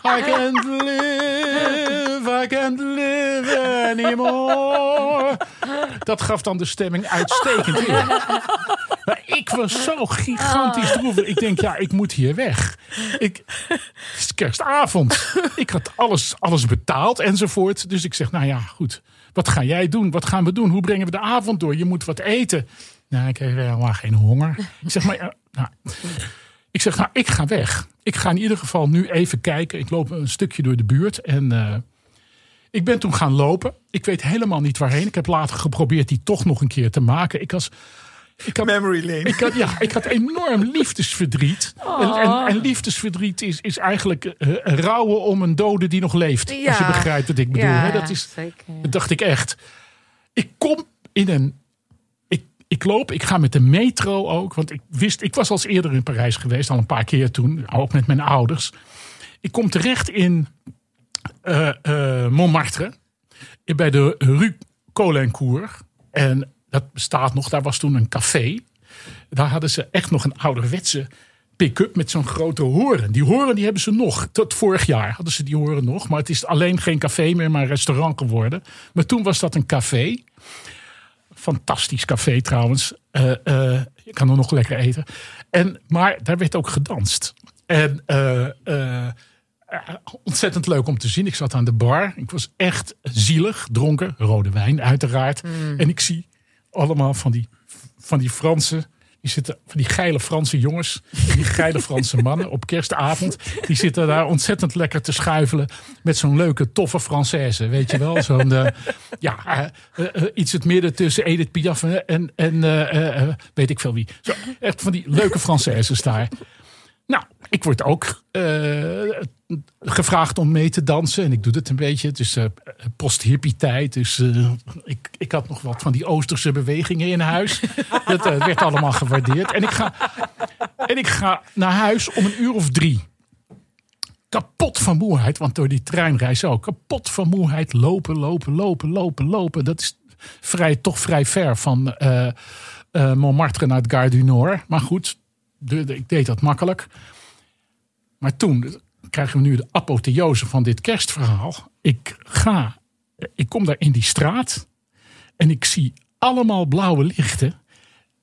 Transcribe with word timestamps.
I 0.06 0.22
can't 0.22 0.66
live, 0.66 2.28
I 2.28 2.48
can't 2.48 2.80
live 2.80 3.50
anymore. 3.90 5.38
Dat 6.06 6.22
gaf 6.22 6.42
dan 6.42 6.58
de 6.58 6.66
stemming 6.66 7.08
uitstekend 7.08 7.86
weer. 7.86 8.06
Maar 9.06 9.22
ik 9.26 9.50
was 9.50 9.84
zo 9.84 10.06
gigantisch 10.06 10.92
droevig. 10.92 11.26
Ik 11.26 11.36
denk, 11.36 11.62
ja, 11.62 11.76
ik 11.76 11.92
moet 11.92 12.12
hier 12.12 12.36
weg. 12.36 12.78
Ik, 13.18 13.44
het 13.68 14.18
is 14.18 14.34
kerstavond. 14.34 15.34
Ik 15.56 15.70
had 15.70 15.92
alles, 15.96 16.36
alles 16.40 16.66
betaald 16.66 17.20
enzovoort. 17.20 17.90
Dus 17.90 18.04
ik 18.04 18.14
zeg, 18.14 18.32
nou 18.32 18.46
ja, 18.46 18.60
goed. 18.60 19.02
Wat 19.34 19.48
ga 19.48 19.64
jij 19.64 19.88
doen? 19.88 20.12
Wat 20.12 20.26
gaan 20.26 20.44
we 20.44 20.52
doen? 20.52 20.70
Hoe 20.70 20.82
brengen 20.82 21.06
we 21.06 21.12
de 21.12 21.20
avond 21.20 21.60
door? 21.60 21.76
Je 21.76 21.86
moet 21.86 22.06
wat 22.06 22.20
eten. 22.20 22.68
Nou, 23.10 23.28
ik 23.28 23.38
heb 23.38 23.50
helemaal 23.50 23.94
geen 23.94 24.14
honger. 24.14 24.56
Ik 24.82 24.92
zeg, 24.92 25.04
maar, 25.04 25.16
ja, 25.16 25.34
nou, 25.52 25.68
ik 26.72 26.82
zeg, 26.82 26.98
nou, 26.98 27.10
ik 27.14 27.28
ga 27.28 27.46
weg. 27.46 27.88
Ik 28.04 28.16
ga 28.16 28.30
in 28.30 28.38
ieder 28.38 28.58
geval 28.58 28.90
nu 28.90 29.10
even 29.10 29.42
kijken. 29.42 29.80
Ik 29.80 29.90
loop 29.90 30.12
een 30.12 30.30
stukje 30.30 30.64
door 30.64 30.76
de 30.76 30.84
buurt. 30.84 31.22
En 31.22 31.52
eh, 31.52 31.76
ik 32.76 32.84
ben 32.84 33.00
toen 33.00 33.14
gaan 33.14 33.32
lopen. 33.32 33.74
Ik 33.90 34.06
weet 34.06 34.22
helemaal 34.22 34.62
niet 34.62 34.78
waarheen. 34.78 35.08
Ik 35.08 35.16
heb 35.16 35.28
later 35.28 35.58
geprobeerd 35.58 36.08
die 36.08 36.22
toch 36.24 36.46
nog 36.46 36.62
een 36.62 36.68
keer 36.68 36.92
te 36.92 37.00
maken. 37.00 37.42
Ik 37.42 37.52
was... 37.52 37.70
Ik 38.46 38.58
had, 38.58 38.66
Memory 38.66 39.06
lane. 39.06 39.24
ik 39.24 39.40
had, 39.40 39.54
ja, 39.56 39.80
ik 39.80 39.92
had 39.92 40.06
enorm 40.06 40.64
liefdesverdriet. 40.64 41.74
En, 42.00 42.14
en, 42.14 42.46
en 42.48 42.58
liefdesverdriet 42.58 43.42
is, 43.42 43.62
is 43.62 43.78
eigenlijk 43.78 44.26
eh, 44.26 44.54
rouwen 44.64 45.22
om 45.22 45.42
een 45.42 45.56
dode 45.56 45.88
die 45.88 46.02
nog 46.02 46.14
leeft. 46.14 46.50
Als 46.50 46.58
je 46.58 46.64
Ja. 46.64 46.88
begrijpt 46.88 47.28
wat 47.28 47.38
ik 47.38 47.52
bedoel. 47.52 47.68
Ja, 47.68 47.86
hè? 47.86 47.92
Dat, 47.92 48.10
is, 48.10 48.30
zeker. 48.36 48.64
dat 48.82 48.92
dacht 48.92 49.10
ik 49.10 49.22
echt. 49.22 49.58
Ik 50.34 50.50
kom 50.58 50.84
in 51.14 51.30
een. 51.30 51.60
Ik, 52.28 52.44
ik 52.68 52.84
loop, 52.84 53.12
ik 53.12 53.24
ga 53.24 53.38
met 53.38 53.52
de 53.52 53.60
metro 53.60 54.28
ook. 54.28 54.54
Want 54.54 54.72
ik 54.72 54.82
wist, 54.90 55.22
ik 55.22 55.36
was 55.36 55.50
al 55.50 55.56
eens 55.56 55.66
eerder 55.66 55.94
in 55.94 56.04
Parijs 56.04 56.36
geweest, 56.36 56.70
al 56.70 56.78
een 56.78 56.86
paar 56.86 57.04
keer 57.04 57.32
toen. 57.32 57.72
Ook 57.74 57.94
met 57.94 58.08
mijn 58.08 58.20
ouders. 58.22 58.72
Ik 59.42 59.52
kom 59.52 59.70
terecht 59.70 60.10
in 60.10 60.48
eh, 60.64 60.74
eh, 60.74 60.75
Montmartre. 62.30 62.92
Bij 63.76 63.90
de 63.90 64.16
Rue 64.18 64.58
Colincourt. 64.94 65.72
En 66.12 66.54
dat 66.70 66.94
bestaat 66.94 67.34
nog. 67.34 67.50
Daar 67.50 67.62
was 67.62 67.78
toen 67.78 67.96
een 67.96 68.10
café. 68.10 68.60
Daar 69.30 69.48
hadden 69.48 69.70
ze 69.70 69.88
echt 69.92 70.12
nog 70.12 70.24
een 70.24 70.38
ouderwetse 70.38 71.08
pick-up 71.56 71.96
met 71.96 72.10
zo'n 72.10 72.28
grote 72.28 72.62
horen. 72.62 73.12
Die 73.12 73.24
horen 73.24 73.56
die 73.56 73.64
hebben 73.64 73.82
ze 73.82 73.92
nog. 73.92 74.28
Tot 74.32 74.54
vorig 74.54 74.86
jaar 74.86 75.12
hadden 75.12 75.34
ze 75.34 75.44
die 75.44 75.56
horen 75.56 75.86
nog. 75.86 76.10
Maar 76.10 76.20
het 76.20 76.30
is 76.30 76.46
alleen 76.46 76.82
geen 76.82 77.00
café 77.00 77.34
meer, 77.34 77.52
maar 77.52 77.62
een 77.62 77.68
restaurant 77.68 78.18
geworden. 78.20 78.64
Maar 78.94 79.06
toen 79.06 79.24
was 79.24 79.40
dat 79.40 79.56
een 79.56 79.66
café. 79.66 80.18
Fantastisch 81.34 82.06
café 82.06 82.42
trouwens. 82.42 82.94
Eh, 83.12 83.32
eh, 83.32 83.82
je 84.04 84.14
kan 84.14 84.30
er 84.30 84.36
nog 84.36 84.52
lekker 84.52 84.78
eten. 84.78 85.04
En, 85.50 85.82
maar 85.88 86.18
daar 86.24 86.38
werd 86.38 86.56
ook 86.56 86.68
gedanst. 86.68 87.34
En 87.66 88.04
eh, 88.06 88.46
eh, 88.46 88.52
eh, 88.64 89.14
ontzettend 90.24 90.68
leuk 90.68 90.88
om 90.88 90.98
te 90.98 91.08
zien. 91.08 91.28
Ik 91.28 91.36
zat 91.36 91.54
aan 91.54 91.66
de 91.66 91.74
bar. 91.74 92.14
Ik 92.16 92.32
was 92.32 92.54
echt 92.58 92.96
zielig, 93.02 93.68
dronken. 93.72 94.16
Rode 94.18 94.50
wijn 94.50 94.82
uiteraard. 94.82 95.42
En 95.78 95.90
ik 95.90 96.00
zie 96.00 96.28
allemaal 96.72 97.14
van 97.14 97.32
die, 97.32 97.48
van 97.98 98.20
die 98.20 98.30
Fransen. 98.30 98.86
Die 99.22 99.34
zitten 99.34 99.58
van 99.68 99.78
die 99.78 99.90
geile 99.90 100.20
Franse 100.20 100.60
jongens, 100.60 101.02
die 101.36 101.44
geile 101.44 101.82
Franse 101.82 102.18
mannen 102.28 102.52
op 102.52 102.66
kerstavond. 102.66 103.38
Die 103.68 103.76
zitten 103.76 104.08
daar 104.08 104.26
ontzettend 104.26 104.76
lekker 104.76 105.02
te 105.02 105.12
schuifelen 105.12 105.68
met 106.04 106.18
zo'n 106.18 106.36
leuke, 106.36 106.72
toffe 106.72 107.02
Française. 107.02 107.70
Weet 107.70 107.92
je 107.92 107.98
wel? 107.98 108.24
Zo'n, 108.24 108.54
eh, 108.54 108.68
ja, 109.20 109.72
eh, 109.94 110.06
eh, 110.14 110.24
iets 110.34 110.52
het 110.52 110.66
midden 110.66 110.96
tussen 110.96 111.26
Edith 111.26 111.52
Piaf 111.52 111.84
en, 111.84 112.32
en, 112.36 112.64
eh, 112.64 113.22
eh, 113.22 113.34
weet 113.54 113.70
ik 113.70 113.80
veel 113.80 113.94
wie. 113.94 114.08
Zo, 114.22 114.34
echt 114.60 114.82
van 114.82 114.92
die 114.92 115.04
leuke 115.08 115.40
Françaises 115.40 116.02
daar. 116.02 116.28
Nou, 117.08 117.24
ik 117.50 117.64
word 117.64 117.84
ook 117.84 118.24
eh, 118.32 118.42
gevraagd 119.80 120.38
om 120.38 120.52
mee 120.52 120.70
te 120.70 120.84
dansen. 120.84 121.24
En 121.24 121.32
ik 121.32 121.44
doe 121.44 121.52
dat 121.52 121.70
een 121.70 121.76
beetje. 121.76 122.08
Het 122.08 122.20
is 122.20 122.36
eh, 122.36 122.46
post-hippie 122.96 123.56
tijd. 123.56 123.94
Dus 123.94 124.20
eh, 124.20 124.52
ik, 124.84 125.10
ik 125.18 125.32
had 125.32 125.48
nog 125.48 125.62
wat 125.62 125.82
van 125.82 125.92
die 125.92 126.06
Oosterse 126.06 126.52
bewegingen 126.52 127.08
in 127.08 127.20
huis. 127.20 127.62
Dat 128.06 128.24
werd 128.24 128.62
allemaal 128.62 128.92
gewaardeerd. 128.92 129.52
En 129.52 129.64
ik, 129.64 129.70
ga, 129.70 129.94
en 130.78 130.98
ik 130.98 131.08
ga 131.08 131.42
naar 131.54 131.72
huis 131.72 132.14
om 132.14 132.26
een 132.26 132.42
uur 132.42 132.54
of 132.54 132.70
drie. 132.70 133.04
Kapot 134.30 134.80
van 134.80 134.98
moeheid, 134.98 135.38
want 135.38 135.56
door 135.56 135.68
die 135.68 135.84
treinreis 135.84 136.44
ook. 136.44 136.64
Kapot 136.64 137.10
van 137.10 137.28
moeheid. 137.28 137.74
Lopen, 137.74 138.18
lopen, 138.18 138.54
lopen, 138.54 138.90
lopen, 138.90 139.26
lopen. 139.26 139.66
Dat 139.66 139.82
is 139.82 140.00
vrij, 140.40 140.76
toch 140.76 141.00
vrij 141.00 141.26
ver 141.26 141.58
van 141.58 141.96
Montmartre 142.92 143.66
naar 143.66 143.78
het 143.78 143.92
Gare 143.92 144.10
du 144.10 144.24
Nord. 144.24 144.68
Maar 144.68 144.80
goed, 144.80 145.18
ik 145.70 146.10
deed 146.10 146.26
dat 146.26 146.42
makkelijk. 146.42 146.88
Maar 148.18 148.38
toen 148.38 148.82
krijgen 149.10 149.42
we 149.42 149.48
nu 149.48 149.56
de 149.56 149.68
apotheose 149.72 150.46
van 150.46 150.64
dit 150.64 150.82
kerstverhaal. 150.82 151.72
Ik 151.82 152.16
ga, 152.20 152.78
ik 153.36 153.50
kom 153.50 153.66
daar 153.66 153.76
in 153.80 153.92
die 153.92 154.04
straat 154.04 154.68
en 155.38 155.50
ik 155.50 155.66
zie 155.66 155.94
allemaal 156.18 156.66
blauwe 156.66 157.04
lichten 157.04 157.62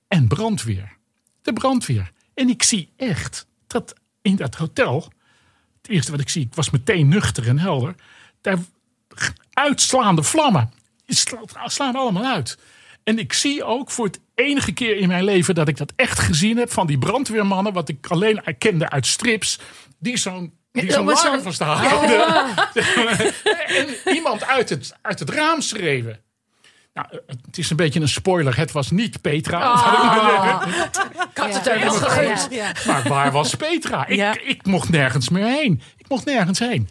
en 0.09 0.29
brandweer. 0.29 0.97
De 1.43 1.53
brandweer. 1.53 2.13
En 2.35 2.49
ik 2.49 2.63
zie 2.63 2.93
echt 2.97 3.47
dat 3.67 3.95
in 4.23 4.37
dat 4.37 4.55
hotel, 4.55 5.13
het 5.83 5.91
eerste 5.91 6.11
wat 6.11 6.21
ik 6.21 6.29
zie, 6.29 6.45
ik 6.45 6.55
was 6.55 6.71
meteen 6.71 7.09
nuchter 7.09 7.49
en 7.49 7.59
helder, 7.59 7.95
daar 8.41 8.59
uitslaande 9.53 10.23
vlammen. 10.23 10.73
Die 11.05 11.17
sla- 11.17 11.69
slaan 11.69 11.95
allemaal 11.97 12.25
uit. 12.25 12.59
En 13.05 13.19
ik 13.19 13.33
zie 13.33 13.65
ook 13.65 13.91
voor 13.91 14.07
het 14.07 14.21
enige 14.35 14.73
keer 14.73 14.97
in 14.97 15.09
mijn 15.09 15.25
leven 15.25 15.55
dat 15.55 15.69
ik 15.69 15.77
dat 15.77 15.93
echt 15.97 16.19
gezien 16.19 16.57
heb 16.57 16.73
van 16.73 16.87
die 16.87 16.99
brandweermannen, 16.99 17.73
wat 17.73 17.89
ik 17.89 18.07
alleen 18.07 18.43
kende 18.59 18.91
uit 18.91 19.07
strips, 19.07 19.59
die 19.99 20.17
zo'n 20.17 20.53
die 20.73 20.93
zo'n 20.93 21.05
laar 21.59 21.87
houden. 21.87 22.47
en 23.79 24.15
iemand 24.15 24.47
uit 24.47 24.69
het, 24.69 24.97
uit 25.03 25.19
het 25.19 25.31
raam 25.31 25.61
schreeuwen. 25.61 26.21
Nou, 26.95 27.07
het 27.47 27.59
is 27.59 27.71
een 27.71 27.77
beetje 27.77 28.01
een 28.01 28.09
spoiler. 28.09 28.57
Het 28.57 28.73
was 28.73 28.91
niet 28.91 29.21
Petra. 29.21 29.59
Ik 31.31 31.39
had 31.39 31.55
het 31.55 31.67
er 31.67 31.81
wel 31.81 31.93
Ja. 31.95 31.99
gegund. 31.99 32.49
Ja. 32.51 32.73
Maar 32.87 33.03
waar 33.09 33.31
was 33.33 33.55
Petra? 33.55 34.07
Ik, 34.07 34.17
Ja. 34.17 34.37
ik 34.45 34.67
mocht 34.67 34.89
nergens 34.89 35.29
meer 35.29 35.47
heen. 35.47 35.83
Ik 35.97 36.09
mocht 36.09 36.25
nergens 36.25 36.59
heen. 36.59 36.89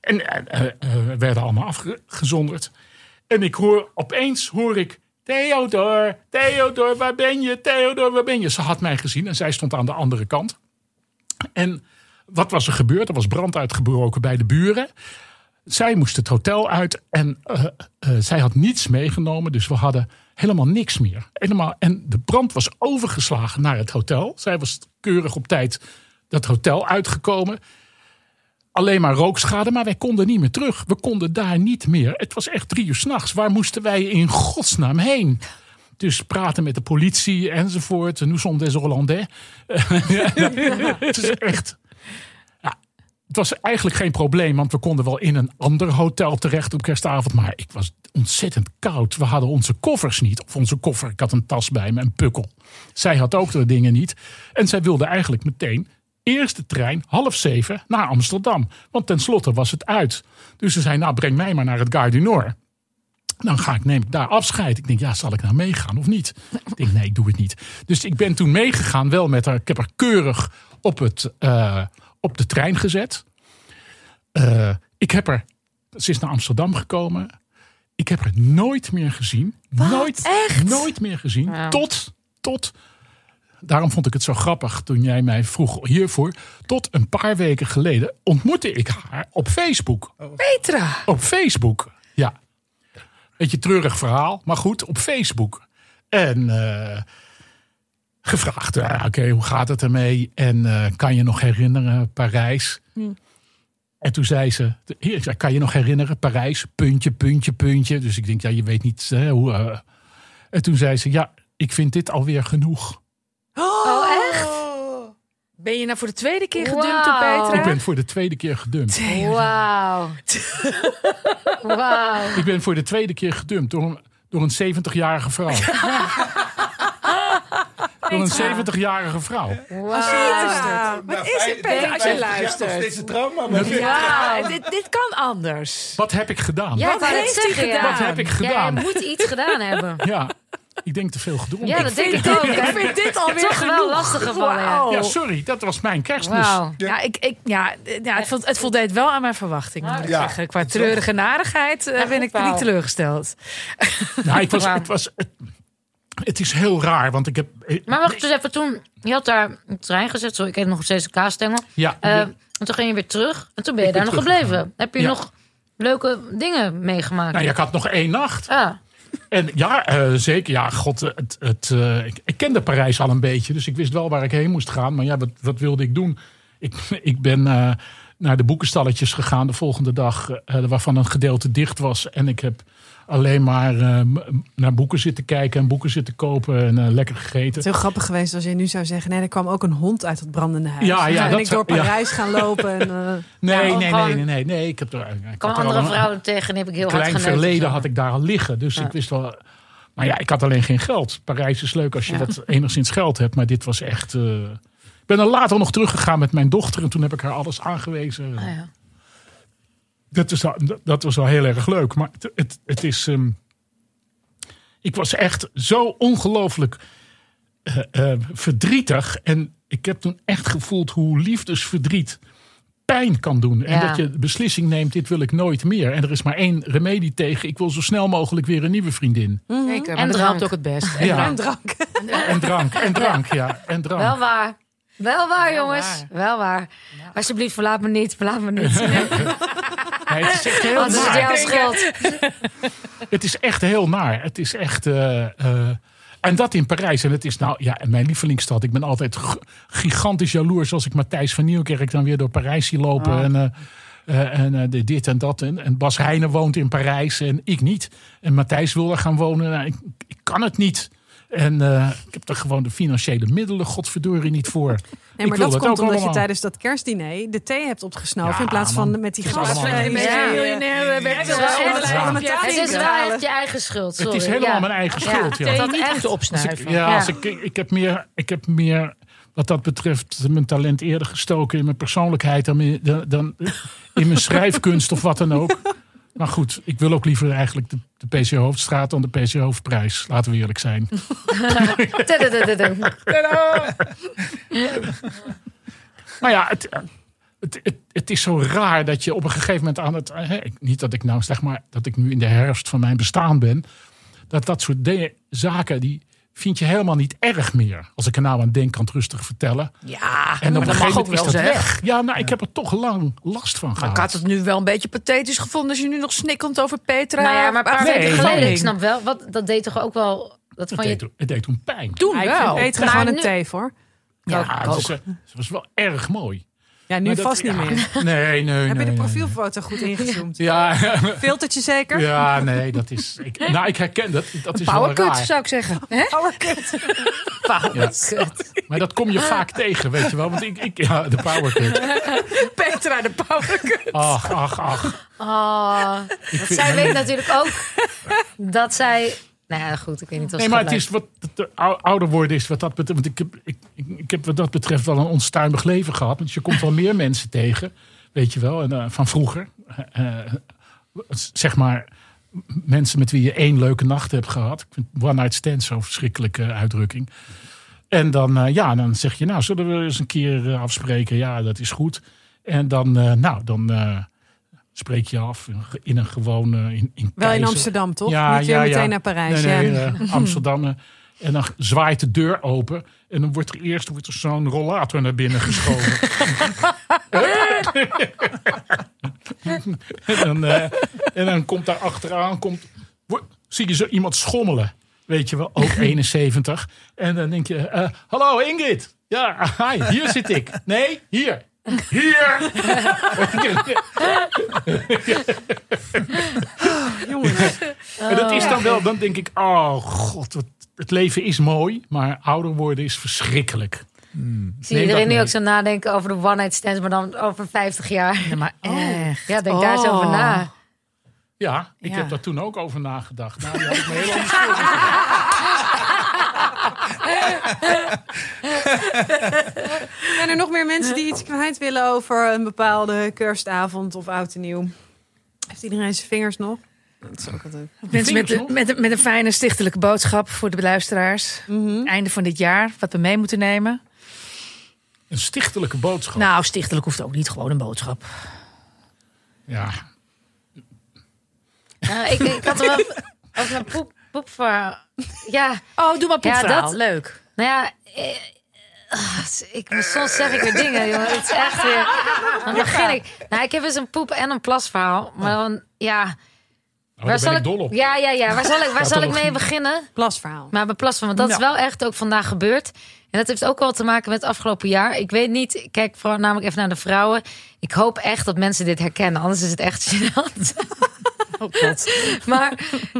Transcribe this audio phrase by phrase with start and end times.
[0.00, 2.70] En eh, eh, eh, we werden allemaal afgezonderd.
[3.26, 5.00] En ik hoor opeens hoor ik.
[5.24, 7.60] Theodor, Theodor, waar ben je?
[7.60, 8.50] Theodor, waar ben je?
[8.50, 10.58] Ze had mij gezien en zij stond aan de andere kant.
[11.52, 11.84] En
[12.26, 13.08] wat was er gebeurd?
[13.08, 14.88] Er was brand uitgebroken bij de buren.
[15.64, 17.64] Zij moest het hotel uit en eh,
[17.98, 19.52] eh, zij had niets meegenomen.
[19.52, 21.30] Dus we hadden helemaal niks meer.
[21.78, 24.32] En de brand was overgeslagen naar het hotel.
[24.36, 25.80] Zij was keurig op tijd
[26.28, 27.58] dat hotel uitgekomen.
[28.74, 30.84] Alleen maar rookschade, maar wij konden niet meer terug.
[30.86, 32.12] We konden daar niet meer.
[32.16, 33.32] Het was echt drie uur s'nachts.
[33.32, 35.40] Waar moesten wij in godsnaam heen?
[35.96, 38.20] Dus praten met de politie enzovoort.
[38.20, 39.26] Nous sommes des Hollandais.
[40.98, 41.78] het is echt...
[43.26, 46.82] Het was eigenlijk geen probleem, want we konden wel in een ander hotel terecht op
[46.82, 47.34] kerstavond.
[47.34, 49.16] Maar ik was ontzettend koud.
[49.16, 50.44] We hadden onze koffers niet.
[50.44, 52.50] Of onze koffer, ik had een tas bij me, een pukkel.
[52.92, 54.14] Zij had ook de dingen niet.
[54.52, 55.88] En zij wilde eigenlijk meteen
[56.24, 58.68] eerste trein half zeven naar Amsterdam.
[58.90, 60.24] Want tenslotte was het uit.
[60.56, 62.54] Dus ze zei, nou breng mij maar naar het Gare du Nord.
[63.38, 64.78] Dan ga ik, neem ik daar afscheid.
[64.78, 66.34] Ik denk, ja, zal ik nou meegaan of niet?
[66.64, 67.56] Ik denk, nee, ik doe het niet.
[67.86, 69.54] Dus ik ben toen meegegaan, wel met haar.
[69.54, 71.86] Ik heb haar keurig op, het, eh,
[72.20, 73.24] op de trein gezet.
[74.32, 75.44] Eh, ik heb er,
[75.96, 77.28] ze is naar Amsterdam gekomen.
[77.94, 79.54] Ik heb haar nooit meer gezien.
[79.70, 80.64] nooit, Echt?
[80.64, 81.50] nooit meer gezien.
[81.50, 81.68] Ja.
[81.68, 82.72] Tot, tot,
[83.66, 86.34] daarom vond ik het zo grappig toen jij mij vroeg hiervoor.
[86.66, 90.14] Tot een paar weken geleden ontmoette ik haar op Facebook.
[90.36, 90.96] Petra.
[91.06, 92.40] Op Facebook, ja.
[93.36, 95.66] Beetje treurig verhaal, maar goed, op Facebook.
[96.08, 97.02] En eh,
[98.20, 100.30] gevraagd, ja, oké, hoe gaat het ermee?
[100.34, 102.80] En eh, kan je nog herinneren, Parijs?
[103.98, 106.66] En toen zei ze, ik zei, kan je nog herinneren, Parijs?
[106.74, 107.98] Puntje, puntje, puntje.
[107.98, 109.82] Dus ik denk, ja, je weet niet hè, hoe...
[110.50, 113.02] En toen zei ze, ja, ik vind dit alweer genoeg.
[113.54, 114.48] Oh, echt?
[115.56, 117.42] Ben je nou voor de tweede keer gedumpt door Wauw.
[117.42, 117.58] Petra?
[117.58, 119.00] Ik ben voor de tweede keer gedumpt.
[119.28, 120.10] Wauw.
[121.76, 122.36] Wauw.
[122.36, 125.50] Ik ben voor de tweede keer gedumpt door een, door een 70-jarige vrouw.
[128.08, 128.30] door een
[128.66, 129.48] 70-jarige vrouw.
[129.68, 131.00] Petra.
[131.06, 132.70] Wat is het, Petra, als je luistert?
[132.70, 133.46] steeds een trauma.
[133.46, 135.92] Maar Ja, dit, dit kan anders.
[135.96, 136.78] Wat heb ik gedaan?
[136.78, 137.90] Ja, Wat heeft hij gedaan?
[137.90, 138.74] Wat heb ik Ja, gedaan?
[138.74, 139.96] je moet iets gedaan hebben.
[140.04, 140.28] Ja,
[140.82, 141.68] ik denk te veel gedronken.
[141.68, 142.42] Ja, dat denk ik ook.
[142.42, 143.90] Ik vind dit alweer Toch wel genoeg.
[143.90, 144.86] lastig gevallen, ja.
[144.90, 146.46] Ja, sorry, dat was mijn kerstmis.
[146.46, 146.74] Wauw.
[146.76, 150.08] Ja, ik, ik, ja, ja het, vo- het voldeed wel aan mijn verwachting, moet ik
[150.08, 150.20] Ja.
[150.20, 150.46] zeggen.
[150.46, 153.34] Qua treurige narigheid eh, Ja, ben ik niet teleurgesteld.
[154.24, 155.28] Nou, ik was, het, was, het,
[156.24, 157.46] het is heel raar, want ik heb...
[157.84, 160.82] Maar wacht eens even, toen, je had daar een trein gezet, zo, ik heb nog
[160.84, 161.58] steeds een kaasstengel.
[161.74, 162.20] Ja, Eh, ja.
[162.58, 164.72] en toen ging je weer terug en toen ben je Ik daar nog gebleven.
[164.76, 165.08] Heb je Ja.
[165.08, 165.32] nog
[165.76, 167.32] leuke dingen meegemaakt?
[167.32, 168.48] nou ja, ik had nog één nacht.
[168.48, 168.70] Ah,
[169.28, 170.52] En ja, eh, zeker.
[170.52, 174.08] Ja, god, het, het, eh, ik, kende Parijs al een beetje, dus ik wist wel
[174.08, 174.94] waar ik heen moest gaan.
[174.94, 176.18] Maar ja, wat, wat wilde ik doen?
[176.58, 177.70] Ik, ik ben eh,
[178.16, 180.30] naar de boekenstalletjes gegaan de volgende dag,
[180.68, 182.10] waarvan een gedeelte dicht was.
[182.10, 182.62] En ik heb
[183.06, 184.00] alleen maar eh,
[184.54, 187.46] naar boeken zitten kijken en boeken zitten kopen en eh, lekker gegeten.
[187.46, 189.10] Het is heel grappig geweest als je nu zou zeggen...
[189.10, 190.86] nee, er kwam ook een hond uit het brandende huis.
[190.86, 191.82] Ja, ja, en dat ik zou- door ja.
[191.82, 192.80] Parijs gaan lopen.
[192.80, 194.68] En, eh, Nee, Ja, nee, nee, nee, nee, nee.
[194.68, 196.94] Ik heb er, ik kwam er andere een- vrouwen tegen en heb ik heel hard
[197.02, 197.30] klein geneukt.
[197.40, 198.58] verleden had ik daar al liggen.
[198.58, 198.84] Dus Ja.
[198.84, 199.34] ik wist wel.
[199.94, 201.20] Maar ja, ik had alleen geen geld.
[201.24, 203.34] Parijs is leuk als je wat enigszins geld hebt.
[203.34, 204.14] Maar dit was echt...
[204.14, 204.22] eh,
[205.00, 206.82] Ik ben er later nog teruggegaan met mijn dochter.
[206.82, 208.38] En toen heb ik haar alles aangewezen.
[208.38, 208.68] Ah, ja.
[210.14, 211.94] Dat, is, al- dat was wel heel erg leuk.
[211.94, 213.06] Maar het, het, het is...
[213.08, 213.30] ehm,
[214.80, 216.76] ik was echt zo ongelooflijk
[217.62, 219.16] eh, eh, verdrietig.
[219.22, 222.18] En ik heb toen echt gevoeld hoe liefdesverdriet
[222.84, 223.64] pijn kan doen.
[223.64, 223.86] En Ja.
[223.86, 225.92] dat je de beslissing neemt, dit wil ik nooit meer.
[225.92, 227.48] En er is maar één remedie tegen.
[227.48, 229.42] Ik wil zo snel mogelijk weer een nieuwe vriendin.
[229.46, 230.28] Zeker, maar En dat drank.
[230.28, 230.98] helpt ook het best.
[230.98, 231.26] Ja.
[231.26, 231.70] En drank.
[232.28, 233.60] En drank, en drank, ja.
[233.66, 234.00] En drank.
[234.00, 234.56] Wel waar.
[234.96, 235.86] Wel waar, Wel jongens.
[236.10, 236.18] waar.
[236.18, 236.68] Wel waar.
[237.14, 238.14] Alsjeblieft, verlaat me niet.
[238.16, 238.72] Verlaat me niet.
[240.14, 241.32] Nee, het is echt heel Anders is het naar.
[243.08, 244.22] Het is echt heel naar.
[244.22, 244.86] Het is echt...
[244.86, 245.68] eh, eh,
[246.20, 247.04] en dat in Parijs.
[247.04, 248.62] En het is nou ja, mijn lievelingsstad.
[248.62, 249.16] Ik ben altijd
[249.66, 253.22] gigantisch jaloers als ik Matthijs van Nieuwkerk dan weer door Parijs zie lopen.
[253.22, 253.54] En,
[254.04, 255.42] eh, en eh, de- dit en dat.
[255.42, 257.90] En, en Bas Heijnen woont in Parijs en ik niet.
[258.20, 259.50] En Matthijs wil er gaan wonen.
[259.50, 259.74] Nou, ik,
[260.06, 260.90] ik kan het niet.
[261.36, 264.76] En eh, ik heb er gewoon de financiële middelen, godverdorie, niet voor.
[265.16, 268.32] Nee, maar dat dat komt omdat je tijdens dat kerstdiner de thee hebt opgesnoven.
[268.34, 269.00] Ja, in plaats van man.
[269.00, 269.34] met die Het.
[269.34, 270.30] Ja.
[270.32, 271.58] miljonair Het is wel echt-
[272.22, 272.40] Ja.
[272.40, 273.96] Het is wel echt je eigen schuld.
[273.96, 274.16] Het Sorry.
[274.16, 274.60] is helemaal Ja.
[274.60, 275.14] mijn eigen Ja.
[275.16, 275.38] schuld.
[275.38, 275.46] Ja.
[275.46, 276.58] Dat Dat niet echt- opsnuiven.
[276.58, 276.94] ik, ja.
[276.96, 278.94] Als ik, ik, heb meer, ik heb meer,
[279.34, 282.60] wat dat betreft, mijn talent eerder gestoken in mijn persoonlijkheid dan
[283.94, 285.56] in mijn schrijfkunst of wat dan ook.
[286.14, 290.04] Maar goed, ik wil ook liever eigenlijk de, de PC Hoofdstraat dan de PC Hoofdprijs.
[290.08, 290.88] Laten we eerlijk zijn.
[296.20, 296.68] Maar ja, het,
[297.40, 300.10] het, het, het is zo raar dat je op een gegeven moment aan het.
[300.14, 302.96] hè, niet dat ik nou zeg maar dat ik nu in de herfst van mijn
[302.96, 303.64] bestaan ben.
[304.28, 306.02] Dat dat soort dingen, zaken, die
[306.36, 307.90] vind je helemaal niet erg meer.
[307.94, 309.72] Als ik er nou aan denk, kan het rustig vertellen.
[309.86, 310.00] Ja,
[310.40, 311.52] En maar op een dat gegeven moment is wel dat zeggen.
[311.54, 311.80] weg.
[311.84, 313.92] Ja, nou, ik heb er toch lang last van Maar gehad.
[313.96, 316.78] ik had het nu wel een beetje pathetisch gevonden als je nu nog snikkend over
[316.78, 317.22] Petra.
[317.22, 318.18] Nou ja, maar een paar Nee, weken nee.
[318.18, 320.38] geleden, ik snap wel, wat, dat deed toch ook wel...
[320.48, 321.94] Dat het, van deed, je, toen- het deed toen pijn.
[321.94, 322.54] Toen Ja, ik vind wel.
[322.54, 323.72] Petra Maar gewoon een thee voor.
[324.24, 325.00] Ja, het, is, het
[325.34, 326.46] was wel erg mooi.
[326.94, 327.58] Ja, nu Maar dat- vast niet ja.
[327.58, 327.88] meer.
[328.04, 330.36] Nee, nee, Heb je de nee, profielfoto goed ingezoomd?
[330.36, 330.74] Ja,
[331.18, 332.00] Filtertje zeker?
[332.00, 333.16] ja, nee, dat is.
[333.22, 334.24] Ik, nou, ik herken dat.
[334.42, 335.80] Dat is wel Powercut zou ik zeggen.
[335.88, 336.04] Hè?
[336.16, 336.78] Powercut.
[337.42, 338.52] Powercut.
[338.68, 340.30] Maar dat kom je vaak tegen, weet je wel.
[340.30, 341.80] Want ik, ik ja, de powercut.
[342.54, 343.92] Petra de powercut.
[343.92, 345.08] Ach, ach, ach.
[345.18, 345.96] Oh,
[346.48, 347.50] zij weet natuurlijk ook
[348.36, 349.14] dat zij...
[349.58, 352.08] Nou ja, goed, ik weet niet of Nee, maar het is wat de ou- ouder
[352.08, 353.00] worden is wat dat betreft.
[353.00, 353.56] Want ik heb, ik,
[353.96, 356.18] ik, heb wat dat betreft wel een onstuimig leven gehad.
[356.18, 357.72] Want je komt wel meer mensen tegen,
[358.12, 359.48] weet je wel, en, eh, van vroeger.
[359.92, 360.32] Eh, eh,
[361.32, 361.88] zeg maar
[362.48, 364.60] mensen met wie je één leuke nacht hebt gehad.
[364.60, 367.10] Ik vind one night stand zo'n verschrikkelijke uitdrukking.
[367.88, 371.16] En dan, ja, dan zeg je, nou, zullen we eens een keer afspreken?
[371.16, 372.02] Ja, dat is goed.
[372.42, 373.70] En dan, nou, dan
[374.76, 375.48] spreek je af
[375.82, 376.74] in, een gewone...
[376.74, 377.44] in, in Wel in.
[377.44, 378.10] Amsterdam, toch?
[378.10, 378.86] Ja, Niet weer ja, meteen ja.
[378.86, 379.42] naar Parijs.
[379.42, 379.94] Nee, nee, ja.
[380.00, 380.64] eh, Amsterdam.
[380.64, 380.70] eh,
[381.18, 382.84] En dan zwaait de deur open.
[383.08, 385.92] En dan wordt er eerst wordt er zo'n rollator naar binnen geschoven.
[389.42, 390.62] en, dan, eh,
[391.14, 392.62] en dan komt daar achteraan, komt,
[393.48, 394.72] zie je zo iemand schommelen.
[395.06, 396.68] Weet je wel, ook 71.
[396.94, 398.94] En dan denk je, eh, hallo Ingrid.
[399.08, 400.50] Ja, hi, hier zit ik.
[400.64, 401.42] Nee, hier.
[401.90, 402.50] Hier!
[407.08, 407.58] Jongens,
[407.98, 410.44] En dat is dan wel, dan denk ik, oh god, wat,
[410.76, 413.84] het leven is mooi, maar ouder worden is verschrikkelijk.
[414.12, 414.18] Ik
[414.60, 417.46] zie Neem iedereen nu ook zo nadenken over de one night stands, maar dan over
[417.48, 418.20] 50 jaar.
[418.28, 418.52] Ja, maar
[419.08, 419.26] echt.
[419.26, 420.10] Ja, denk daar eens over Oh.
[420.12, 420.50] na.
[421.36, 421.96] Ja, ik Ja.
[421.96, 423.42] heb daar toen ook over nagedacht.
[423.42, 425.63] Nou, die had ik me heel anders voorgesteld.
[430.16, 434.34] zijn er nog meer mensen die iets kwijt willen over een bepaalde kerstavond of oud
[434.34, 434.68] en nieuw?
[435.48, 436.58] Heeft iedereen zijn vingers nog?
[437.00, 437.68] Dat is ook altijd.
[437.90, 441.40] Mensen met, de- met, de- met een fijne stichtelijke boodschap voor de luisteraars.
[441.46, 441.86] Mhm.
[441.86, 443.80] Einde van dit jaar, wat we mee moeten nemen.
[445.08, 446.16] Een stichtelijke boodschap.
[446.16, 448.04] Nou, stichtelijk hoeft ook niet gewoon een boodschap.
[449.46, 449.70] Ja,
[452.10, 452.84] ik, ik had er wel
[453.34, 454.76] over mijn poep, poepverhaal.
[455.30, 456.62] Ja, Oh, doe maar Ja, poepverhaal.
[456.62, 457.20] dat- Leuk.
[457.36, 457.70] nou ja.
[457.94, 458.16] eh,
[458.88, 459.18] ah,
[459.52, 461.06] ik, soms zeg ik weer dingen, jongen.
[461.06, 461.86] Het is echt weer.
[462.44, 463.16] Dan begin ik.
[463.28, 465.12] Nou, ik heb eens een poep- en een plasverhaal.
[465.16, 466.02] Maar dan, ja.
[466.96, 467.72] oh, Waar zal ben ik ik, dol op.
[467.72, 468.34] ja, ja, ja.
[468.34, 469.88] Waar zal ik, waar zal ik mee beginnen?
[469.94, 470.48] Plasverhaal.
[470.50, 471.52] Maar bij plasverhaal, want dat is Ja.
[471.54, 472.70] wel echt ook vandaag gebeurd.
[473.10, 474.96] En dat heeft ook wel te maken met het afgelopen jaar.
[474.96, 477.22] Ik weet niet, kijk vooral namelijk even naar de vrouwen.
[477.60, 480.52] Ik hoop echt dat mensen dit herkennen, anders is het echt gênant.
[481.52, 481.92] God.
[482.26, 482.52] Maar,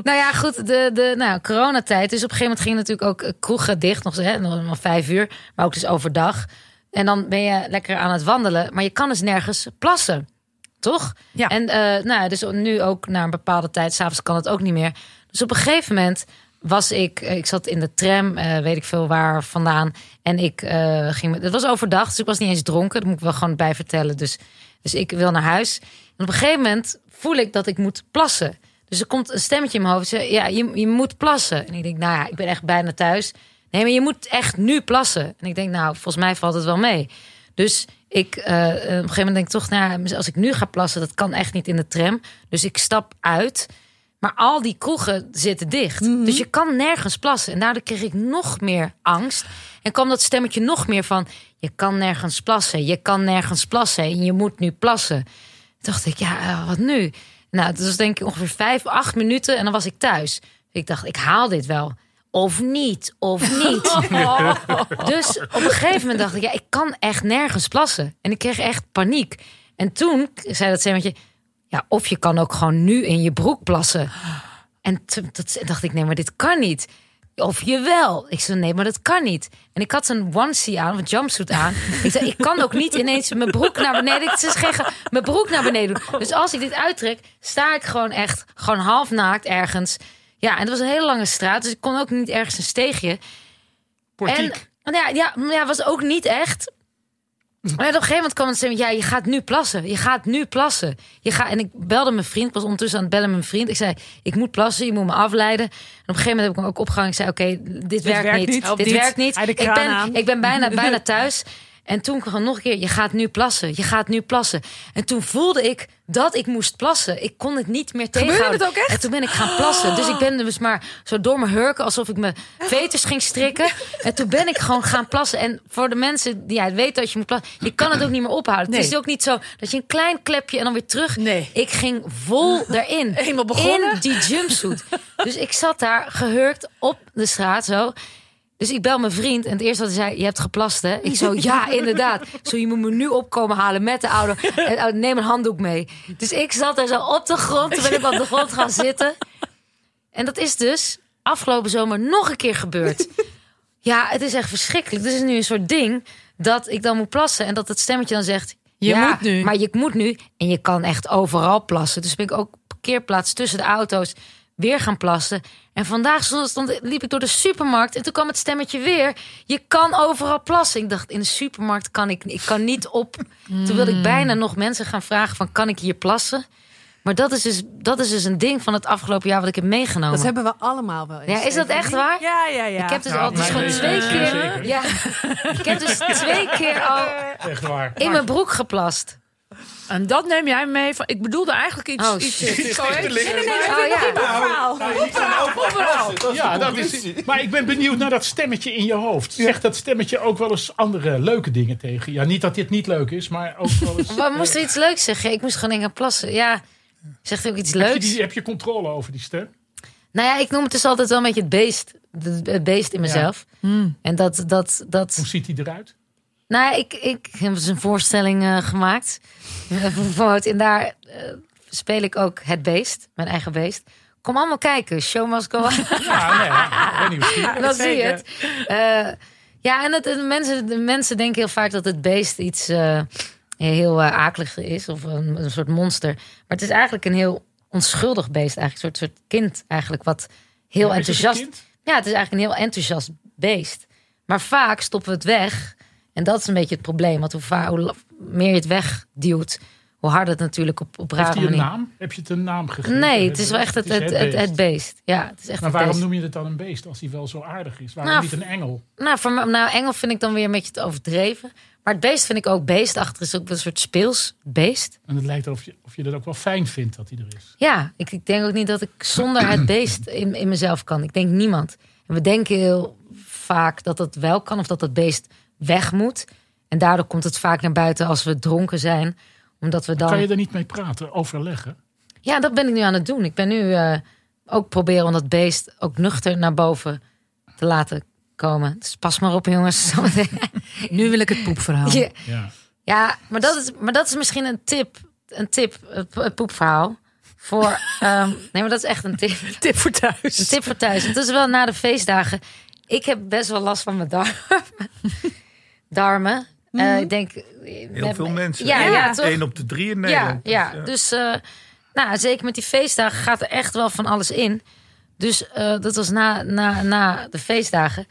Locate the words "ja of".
71.69-72.07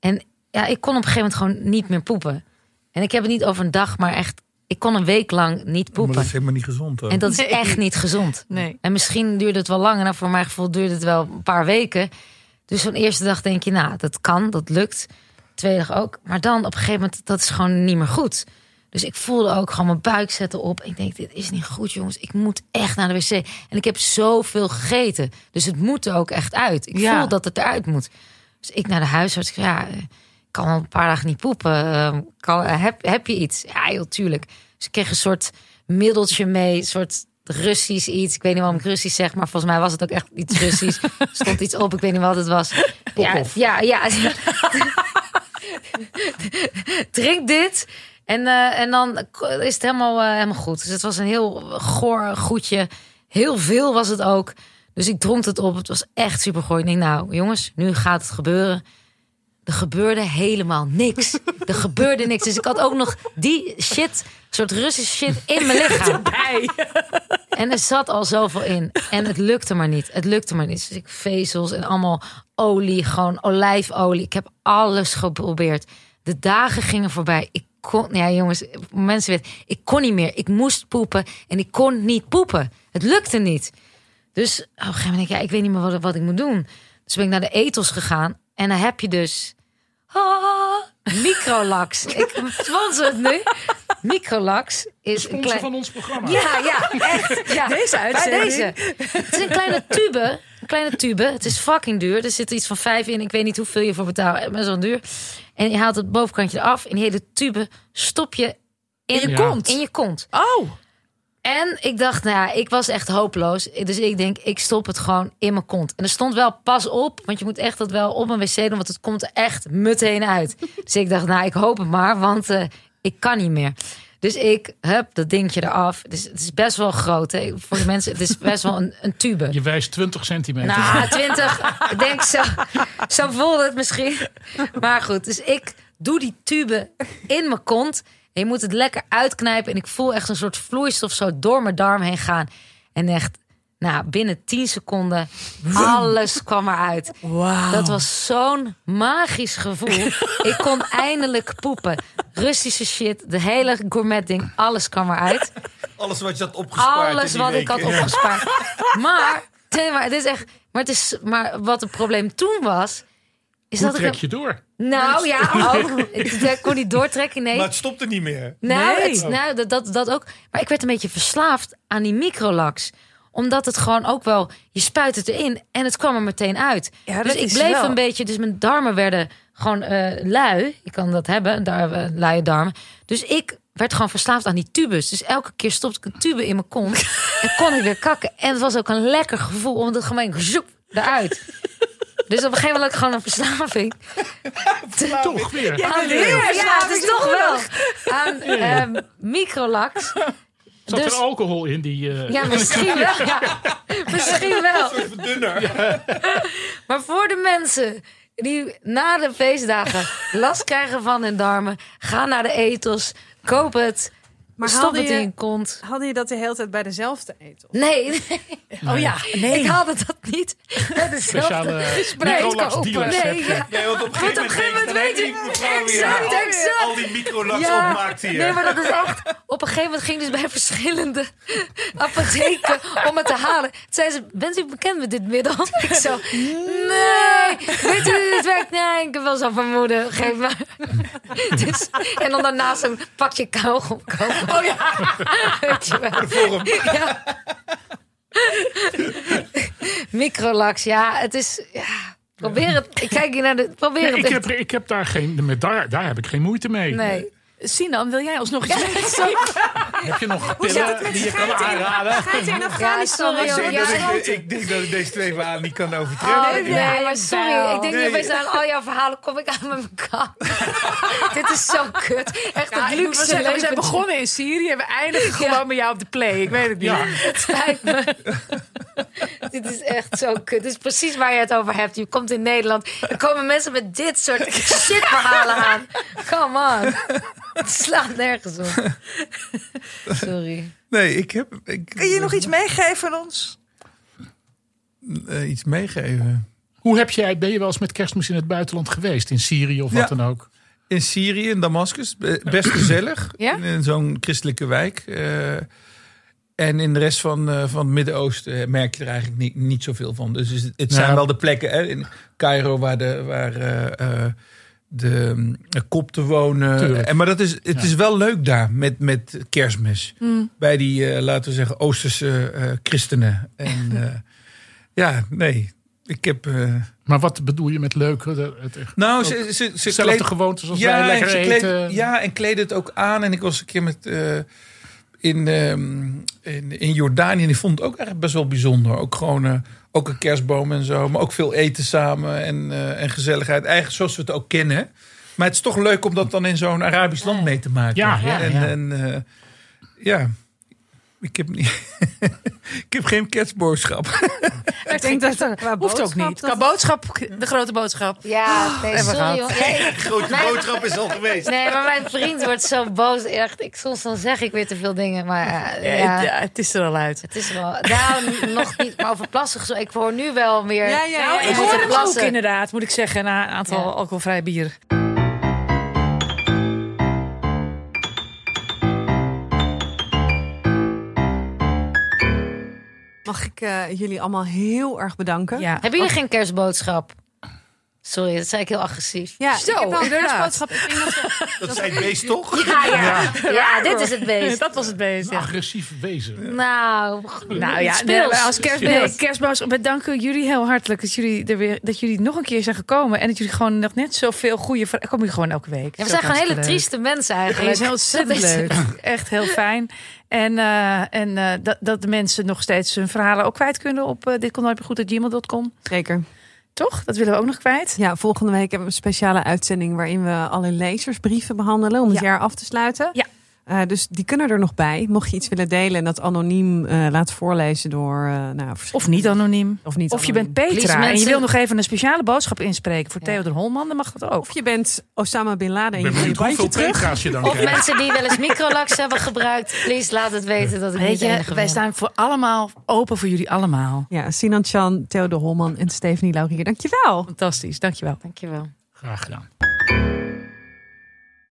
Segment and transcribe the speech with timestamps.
[0.00, 2.44] En ja, ik kon op een gegeven moment gewoon niet meer poepen.
[2.92, 4.40] En ik heb het niet over een dag, maar echt...
[4.66, 6.14] Ik kon een week lang niet Maar poepen.
[6.14, 7.00] dat is helemaal niet gezond.
[7.00, 7.10] hoor.
[7.10, 7.46] En dat is Nee.
[7.48, 8.44] echt niet gezond.
[8.48, 8.78] Nee.
[8.80, 10.02] En misschien duurde het wel langer.
[10.02, 12.08] Nou, voor mijn gevoel duurde het wel een paar weken.
[12.64, 15.06] Dus zo'n eerste dag denk je, nou, dat kan, dat lukt.
[15.58, 16.18] Tweede dag ook.
[16.24, 18.44] Maar dan op een gegeven moment, dat is gewoon niet meer goed.
[18.90, 20.82] Dus ik voelde ook gewoon mijn buik zetten op.
[20.82, 22.16] Ik denk, dit is niet goed, jongens.
[22.16, 23.30] Ik moet echt naar de wc.
[23.68, 25.30] En ik heb zoveel gegeten.
[25.50, 26.86] Dus het moet er ook echt uit.
[26.86, 27.18] Ik Ja.
[27.18, 28.08] voel dat het eruit moet.
[28.60, 29.50] Dus ik naar de huisarts.
[29.54, 30.06] Ja, ik
[30.50, 31.92] kan al een paar dagen niet poepen.
[31.92, 33.62] Eh, Kan, heb, heb je iets?
[33.72, 34.44] Ja, heel tuurlijk.
[34.76, 35.50] Dus ik kreeg een soort
[35.86, 36.76] middeltje mee.
[36.76, 38.34] Een soort Russisch iets.
[38.34, 40.58] Ik weet niet waarom ik Russisch zeg, maar volgens mij was het ook echt iets
[40.60, 41.02] Russisch.
[41.32, 42.72] Stond iets op, ik weet niet wat het was.
[43.14, 44.02] Ja, ja, ja.
[47.10, 47.86] Drink dit.
[48.24, 49.26] En, eh, en dan
[49.60, 50.82] is het helemaal, eh, helemaal goed.
[50.82, 52.88] Dus het was een heel goor goedje.
[53.28, 54.52] Heel veel was het ook.
[54.94, 55.76] Dus ik dronk het op.
[55.76, 56.78] Het was echt super.
[56.78, 58.84] Ik denk, nou jongens, nu gaat het gebeuren.
[59.64, 61.38] Er gebeurde helemaal niks.
[61.66, 62.44] Er gebeurde niks.
[62.44, 66.22] Dus ik had ook nog die shit, soort Russische shit in mijn lichaam.
[67.58, 68.92] En er zat al zoveel in.
[69.10, 70.08] En het lukte maar niet.
[70.12, 70.88] Het lukte maar niet.
[70.88, 72.22] Dus ik vezels en allemaal
[72.58, 74.22] olie, gewoon olijfolie.
[74.22, 75.90] Ik heb alles geprobeerd.
[76.22, 77.48] De dagen gingen voorbij.
[77.52, 80.36] Ik kon, ja jongens, mensen weten, ik kon niet meer.
[80.36, 82.72] Ik moest poepen en ik kon niet poepen.
[82.90, 83.70] Het lukte niet.
[84.32, 86.22] Dus op een gegeven moment denk ik, ja, ik weet niet meer wat, wat ik
[86.22, 86.66] moet doen.
[87.04, 88.38] Dus ben ik naar de etels gegaan.
[88.54, 89.54] En dan heb je dus
[90.06, 90.82] ah,
[91.22, 92.04] microlax.
[92.24, 93.42] ik sponsor het nu.
[94.02, 95.60] Microlax is een Sponsor klein...
[95.60, 96.28] van ons programma.
[96.28, 97.52] Ja, ja, echt.
[97.52, 97.66] Ja.
[97.66, 98.42] Deze Bij uitzending.
[98.42, 98.72] deze.
[98.96, 100.40] Het is een kleine tube.
[100.68, 101.22] Kleine tube.
[101.22, 102.24] Het is fucking duur.
[102.24, 103.20] Er zit iets van vijf in.
[103.20, 104.52] Ik weet niet hoeveel je voor betaalt.
[104.52, 105.00] Maar zo duur.
[105.54, 106.84] En je haalt het bovenkantje eraf.
[106.84, 108.56] En die hele tube stop je
[109.06, 109.68] in, je kont.
[109.68, 110.28] In je kont.
[110.30, 110.70] Oh,
[111.40, 113.68] En ik dacht, nou ja, ik was echt hopeloos.
[113.84, 115.94] Dus ik denk, ik stop het gewoon in mijn kont.
[115.96, 118.54] En er stond wel pas op, want je moet echt dat wel op een wc
[118.56, 120.56] doen, want het komt er echt meteen uit.
[120.84, 122.64] Dus ik dacht, nou, ik hoop het maar, want eh,
[123.00, 123.72] ik kan niet meer.
[124.18, 126.02] Dus ik heb dat dingetje eraf.
[126.08, 127.32] Dus het is best wel groot.
[127.32, 127.52] Hè.
[127.56, 129.48] Voor de mensen, het is best wel een, een tube.
[129.50, 130.76] Je wijst 20 centimeter.
[130.76, 131.90] Nou, 20.
[131.90, 132.42] ik denk zo.
[133.08, 134.16] Zo voelde het misschien.
[134.80, 136.90] Maar goed, dus ik doe die tube
[137.26, 138.02] in mijn kont.
[138.32, 139.72] En je moet het lekker uitknijpen.
[139.72, 142.46] En ik voel echt een soort vloeistof zo door mijn darm heen gaan.
[142.92, 143.38] En echt,
[143.78, 145.28] nou, binnen 10 seconden,
[145.74, 147.12] alles kwam eruit.
[147.20, 147.70] wauw.
[147.70, 150.06] Dat was zo'n magisch gevoel.
[150.42, 152.02] ik kon eindelijk poepen.
[152.32, 155.52] Russische shit, de hele gourmet ding, alles kwam eruit.
[155.96, 157.10] Alles wat je had opgespaard.
[157.16, 158.42] Alles wat ik had opgespaard.
[159.00, 160.44] Maar, nee, maar het is echt.
[160.72, 163.04] Maar, het is, maar wat het probleem toen was.
[163.68, 164.20] Is Hoe dat trek ik.
[164.20, 164.62] je door?
[164.76, 165.98] Nou ja, ook.
[166.00, 167.56] Ik, ik kon niet doortrekken, nee.
[167.56, 168.56] Maar het stopte niet meer.
[168.60, 169.10] Nou, Nee.
[169.18, 170.24] het, nou dat, dat, dat ook.
[170.50, 172.90] Maar ik werd een beetje verslaafd aan die microlax.
[173.38, 174.50] Omdat het gewoon ook wel...
[174.70, 176.90] Je spuit het erin en het kwam er meteen uit.
[177.04, 178.24] Ja, dus ik bleef wel- een beetje...
[178.24, 180.76] Dus mijn darmen werden gewoon eh, lui.
[180.82, 182.72] Je kan dat hebben, daar, eh, luie darmen.
[183.04, 185.08] Dus ik werd gewoon verslaafd aan die tubes.
[185.08, 186.96] Dus elke keer stopte ik een tube in mijn kont.
[187.42, 188.32] en kon ik weer kakken.
[188.36, 189.74] En het was ook een lekker gevoel.
[189.74, 191.42] Omdat het gewoon zoep eruit.
[192.28, 193.94] Dus op een gegeven moment had ik gewoon een verslaving.
[195.22, 195.78] Toch weer.
[195.78, 196.02] Ja,
[196.50, 197.58] ja, het is toch wel.
[198.14, 200.12] Aan ehm, microlax.
[200.88, 202.10] Zat Dus- er alcohol in die...
[202.10, 203.26] eh, Ja, misschien wel.
[203.26, 203.40] Ja,
[204.10, 204.92] misschien wel.
[204.94, 205.62] Even dunner.
[206.86, 210.08] Maar voor de mensen die na de feestdagen
[210.40, 213.12] last krijgen van hun darmen, ga naar de ethos,
[213.44, 214.12] koop het,
[214.58, 215.80] Maar stop haalde het in je, je kont.
[215.88, 217.68] hadden je dat de hele tijd bij dezelfde etel?
[217.72, 219.60] Nee, nee, Oh ja, nee.
[219.60, 220.56] ik haalde dat niet.
[220.94, 221.82] bij dezelfde
[222.18, 222.92] Microlax kopen.
[222.92, 223.46] dealers Nee, je.
[223.46, 223.66] ja.
[223.70, 226.80] Ja, want op een gegeven moment weet ik, weer Exact, al- exact.
[226.80, 227.88] al die microlax Ja.
[227.90, 228.32] opmaakt hier.
[228.38, 229.22] Nee, maar dat is echt.
[229.46, 231.24] Op een gegeven moment ging dus bij verschillende
[231.96, 233.70] apotheken om het te halen.
[233.70, 235.54] Toen zei ze: Bent u bekend met dit middel?
[235.82, 237.56] Ik zo: Nee.
[237.82, 238.70] Weet u hoe dit werkt?
[238.70, 240.12] Nee, ik heb wel zo'n vermoeden.
[240.12, 240.56] Geef maar.
[241.64, 241.88] Dus,
[242.18, 244.47] en dan daarnaast een pakje kauwgom kopen.
[244.56, 244.76] Oh ja.
[245.60, 246.60] Weet je wel.
[246.94, 247.24] Ja.
[250.10, 251.62] Microlax, ja, het is.
[251.72, 251.82] Ja.
[252.34, 253.00] Probeer het.
[253.02, 253.70] Ik kijk hier naar de.
[253.76, 254.24] Probeer Nee, het.
[254.24, 255.44] ik, heb, ik heb daar geen...
[255.44, 256.94] Met daar, daar heb ik geen moeite mee.
[256.94, 257.32] Nee.
[257.60, 259.36] Sinan, wil jij ons nog iets mee?
[259.92, 262.12] Heb je nog pillen die je kan aanraden?
[262.12, 263.34] Gaat hij in Afghanistan?
[263.34, 263.60] sorry, Ik hoor.
[263.62, 264.10] denk, Ja, dat ja.
[264.10, 266.40] ik, ik denk dat ik deze twee verhalen niet kan overtreffen.
[266.40, 267.74] Oh, nee, Ja, maar sorry.
[267.74, 268.02] Ik denk Nee.
[268.04, 270.30] niet opeens aan al jouw verhalen kom ik aan met mijn kant.
[271.34, 272.50] Dit is zo kut.
[272.54, 275.76] Echt Ja, een luxe zeggen, we zijn begonnen in Syrië en we eindigen gewoon met
[275.76, 276.40] jou op de play.
[276.40, 276.88] Ik weet het niet.
[276.90, 276.96] Ja,
[277.28, 278.04] Het spijt me.
[279.56, 280.62] dit is echt zo kut.
[280.62, 281.96] Dit is precies waar je het over hebt.
[281.96, 282.88] Je komt in Nederland.
[283.08, 284.52] Er komen mensen met dit soort
[284.84, 285.86] shitverhalen aan.
[286.26, 286.92] Come on.
[287.52, 288.96] Het slaat nergens op.
[290.14, 290.70] Sorry.
[290.90, 291.58] Nee, ik heb...
[291.64, 293.58] Ik, Kun je nog iets meegeven aan ons?
[295.28, 296.48] eh, iets meegeven?
[296.78, 299.30] Hoe heb jij, ben je wel eens met kerstmis in het buitenland geweest?
[299.30, 300.50] In Syrië of wat dan ook?
[300.88, 302.16] In Syrië, in Damascus.
[302.16, 303.30] Be- Best gezellig.
[303.36, 303.54] Ja?
[303.56, 304.98] In, in zo'n christelijke wijk.
[305.06, 305.56] Eh,
[306.58, 309.82] en in de rest van, eh, van het Midden-Oosten merk je er eigenlijk niet, niet
[309.82, 310.32] zoveel van.
[310.32, 311.14] Dus het, het zijn Nou.
[311.16, 311.70] wel de plekken.
[311.70, 312.06] Hè, in
[312.36, 314.32] Cairo waar de, waar, eh, eh,
[314.88, 315.56] de mm,
[315.88, 316.78] kopten wonen.
[316.78, 317.06] Tuurlijk.
[317.08, 317.82] En, maar dat is, het Ja.
[317.82, 320.14] is wel leuk daar met, met kerstmis.
[320.18, 320.50] Hmm.
[320.58, 323.50] Bij die, eh, laten we zeggen, Oosterse eh, christenen.
[323.56, 324.14] En eh,
[324.94, 325.72] ja, nee.
[326.06, 326.46] Ik heb...
[326.46, 330.80] eh, Maar wat bedoel je met Het, het, nou, ze, ze, ze kleed- gewoontes als
[330.80, 331.58] wij en lekker ze eten.
[331.58, 333.24] kleed- ja, en kleed het ook aan.
[333.24, 334.38] En ik was een keer met, eh,
[335.20, 336.06] in, ehm,
[336.40, 337.46] in, in Jordanië.
[337.46, 338.96] Ik vond het ook echt best wel bijzonder.
[338.96, 339.54] Ook gewoon eh,
[339.92, 341.08] ook een kerstboom en zo.
[341.08, 343.64] Maar ook veel eten samen en, eh, en gezelligheid.
[343.64, 344.90] Eigenlijk zoals we het ook kennen.
[345.34, 347.96] Maar het is toch leuk om dat dan in zo'n Arabisch land mee te maken.
[347.96, 348.66] Ja, ja, en, ja.
[348.66, 349.20] En, eh,
[350.04, 350.30] ja.
[351.20, 351.66] Ik heb, niet,
[352.86, 354.06] ik heb geen kerstboodschap.
[354.88, 356.40] Ik denk dat er qua Hoeft ook boodschap niet.
[356.40, 357.04] dat- Qua boodschap,
[357.38, 358.16] de grote boodschap.
[358.22, 359.36] Ja, nee, hebben we sorry.
[359.36, 360.52] Ja, Grote Nee.
[360.52, 361.48] boodschap is al geweest.
[361.50, 363.24] nee, maar mijn vriend wordt zo boos.
[363.24, 365.46] Echt, ik soms dan zeg ik weer te veel dingen, maar
[365.76, 366.20] eh, Ja.
[366.22, 367.20] ja, het is er al uit.
[367.22, 367.76] het is wel.
[367.80, 369.80] Nou, nog niet, maar over plassen.
[369.80, 370.88] Ik hoor nu wel meer.
[370.88, 371.48] Ja, ja, Nou, ja.
[371.48, 372.20] ik moet hoor er plassen.
[372.20, 373.84] ook inderdaad, moet ik zeggen, na een aantal Ja.
[373.84, 374.78] alcoholvrije bier.
[383.28, 385.60] Mag ik eh, jullie allemaal heel erg bedanken?
[385.60, 385.78] Ja.
[385.80, 387.12] Hebben jullie geen kerstboodschap?
[388.02, 389.34] Sorry, dat zei ik heel agressief.
[389.38, 390.58] Ja, Zo, ik heb wel inderdaad.
[390.58, 390.68] dat
[391.60, 392.66] Dat zijn beest toch?
[392.66, 393.50] Ja, ja.
[393.50, 394.58] ja, dit is het beest.
[394.58, 395.38] Dat was het beest, ja.
[395.38, 396.54] agressief wezen.
[396.54, 401.44] Nou, Nou ja, nee, als kerst, nee, kerstboodschap, we danken jullie heel hartelijk dat jullie,
[401.44, 403.20] er weer, dat jullie nog een keer zijn gekomen.
[403.20, 404.86] En dat jullie gewoon nog net zoveel goede...
[404.86, 405.96] Komen jullie gewoon elke week.
[405.96, 406.64] Ja, we Dat zijn gewoon hele leuk.
[406.64, 407.74] trieste mensen Het eigenlijk.
[407.74, 408.72] is heel ontzettend Dat leuk.
[409.00, 409.90] Echt heel fijn.
[410.28, 414.04] En, eh, en eh, dat, dat de mensen nog steeds hun verhalen ook kwijt kunnen
[414.04, 415.72] op uh, dit kon nooit meer goed gmail.com.
[415.82, 416.22] Zeker.
[416.78, 417.04] Toch?
[417.04, 417.94] Dat willen we ook nog kwijt.
[417.98, 422.18] Ja, volgende week hebben we een speciale uitzending waarin we alle lezersbrieven behandelen om het
[422.20, 422.24] Ja.
[422.24, 423.08] jaar af te sluiten.
[423.12, 423.24] Ja.
[423.68, 425.06] Eh, dus die kunnen er nog bij.
[425.10, 428.26] Mocht je iets willen delen en dat anoniem eh laten voorlezen door.
[428.26, 429.78] eh, nou, Of niet anoniem.
[429.82, 430.52] Of niet Of je anoniem.
[430.54, 433.26] bent Petra Please, en je wil nog even een speciale boodschap inspreken voor Ja.
[433.26, 434.40] Theodor Holman, dan mag dat ook.
[434.40, 436.92] Of je bent Osama Bin Laden en Ik je ben wil je benieuwd hoeveel terug.
[436.92, 437.70] Petra's je dan Of krijgt.
[437.72, 439.80] mensen die wel eens microlax hebben gebruikt.
[439.84, 441.68] Please laat het weten dat ik Weet je, wij ben.
[441.68, 444.06] staan voor allemaal open voor jullie allemaal.
[444.08, 446.64] Ja, Sinan Chan, Theodor Holman en Stephanie Laurier.
[446.64, 447.24] Dankjewel.
[447.24, 448.16] Fantastisch, dankjewel.
[448.22, 448.66] Dankjewel.
[448.92, 449.48] Graag gedaan.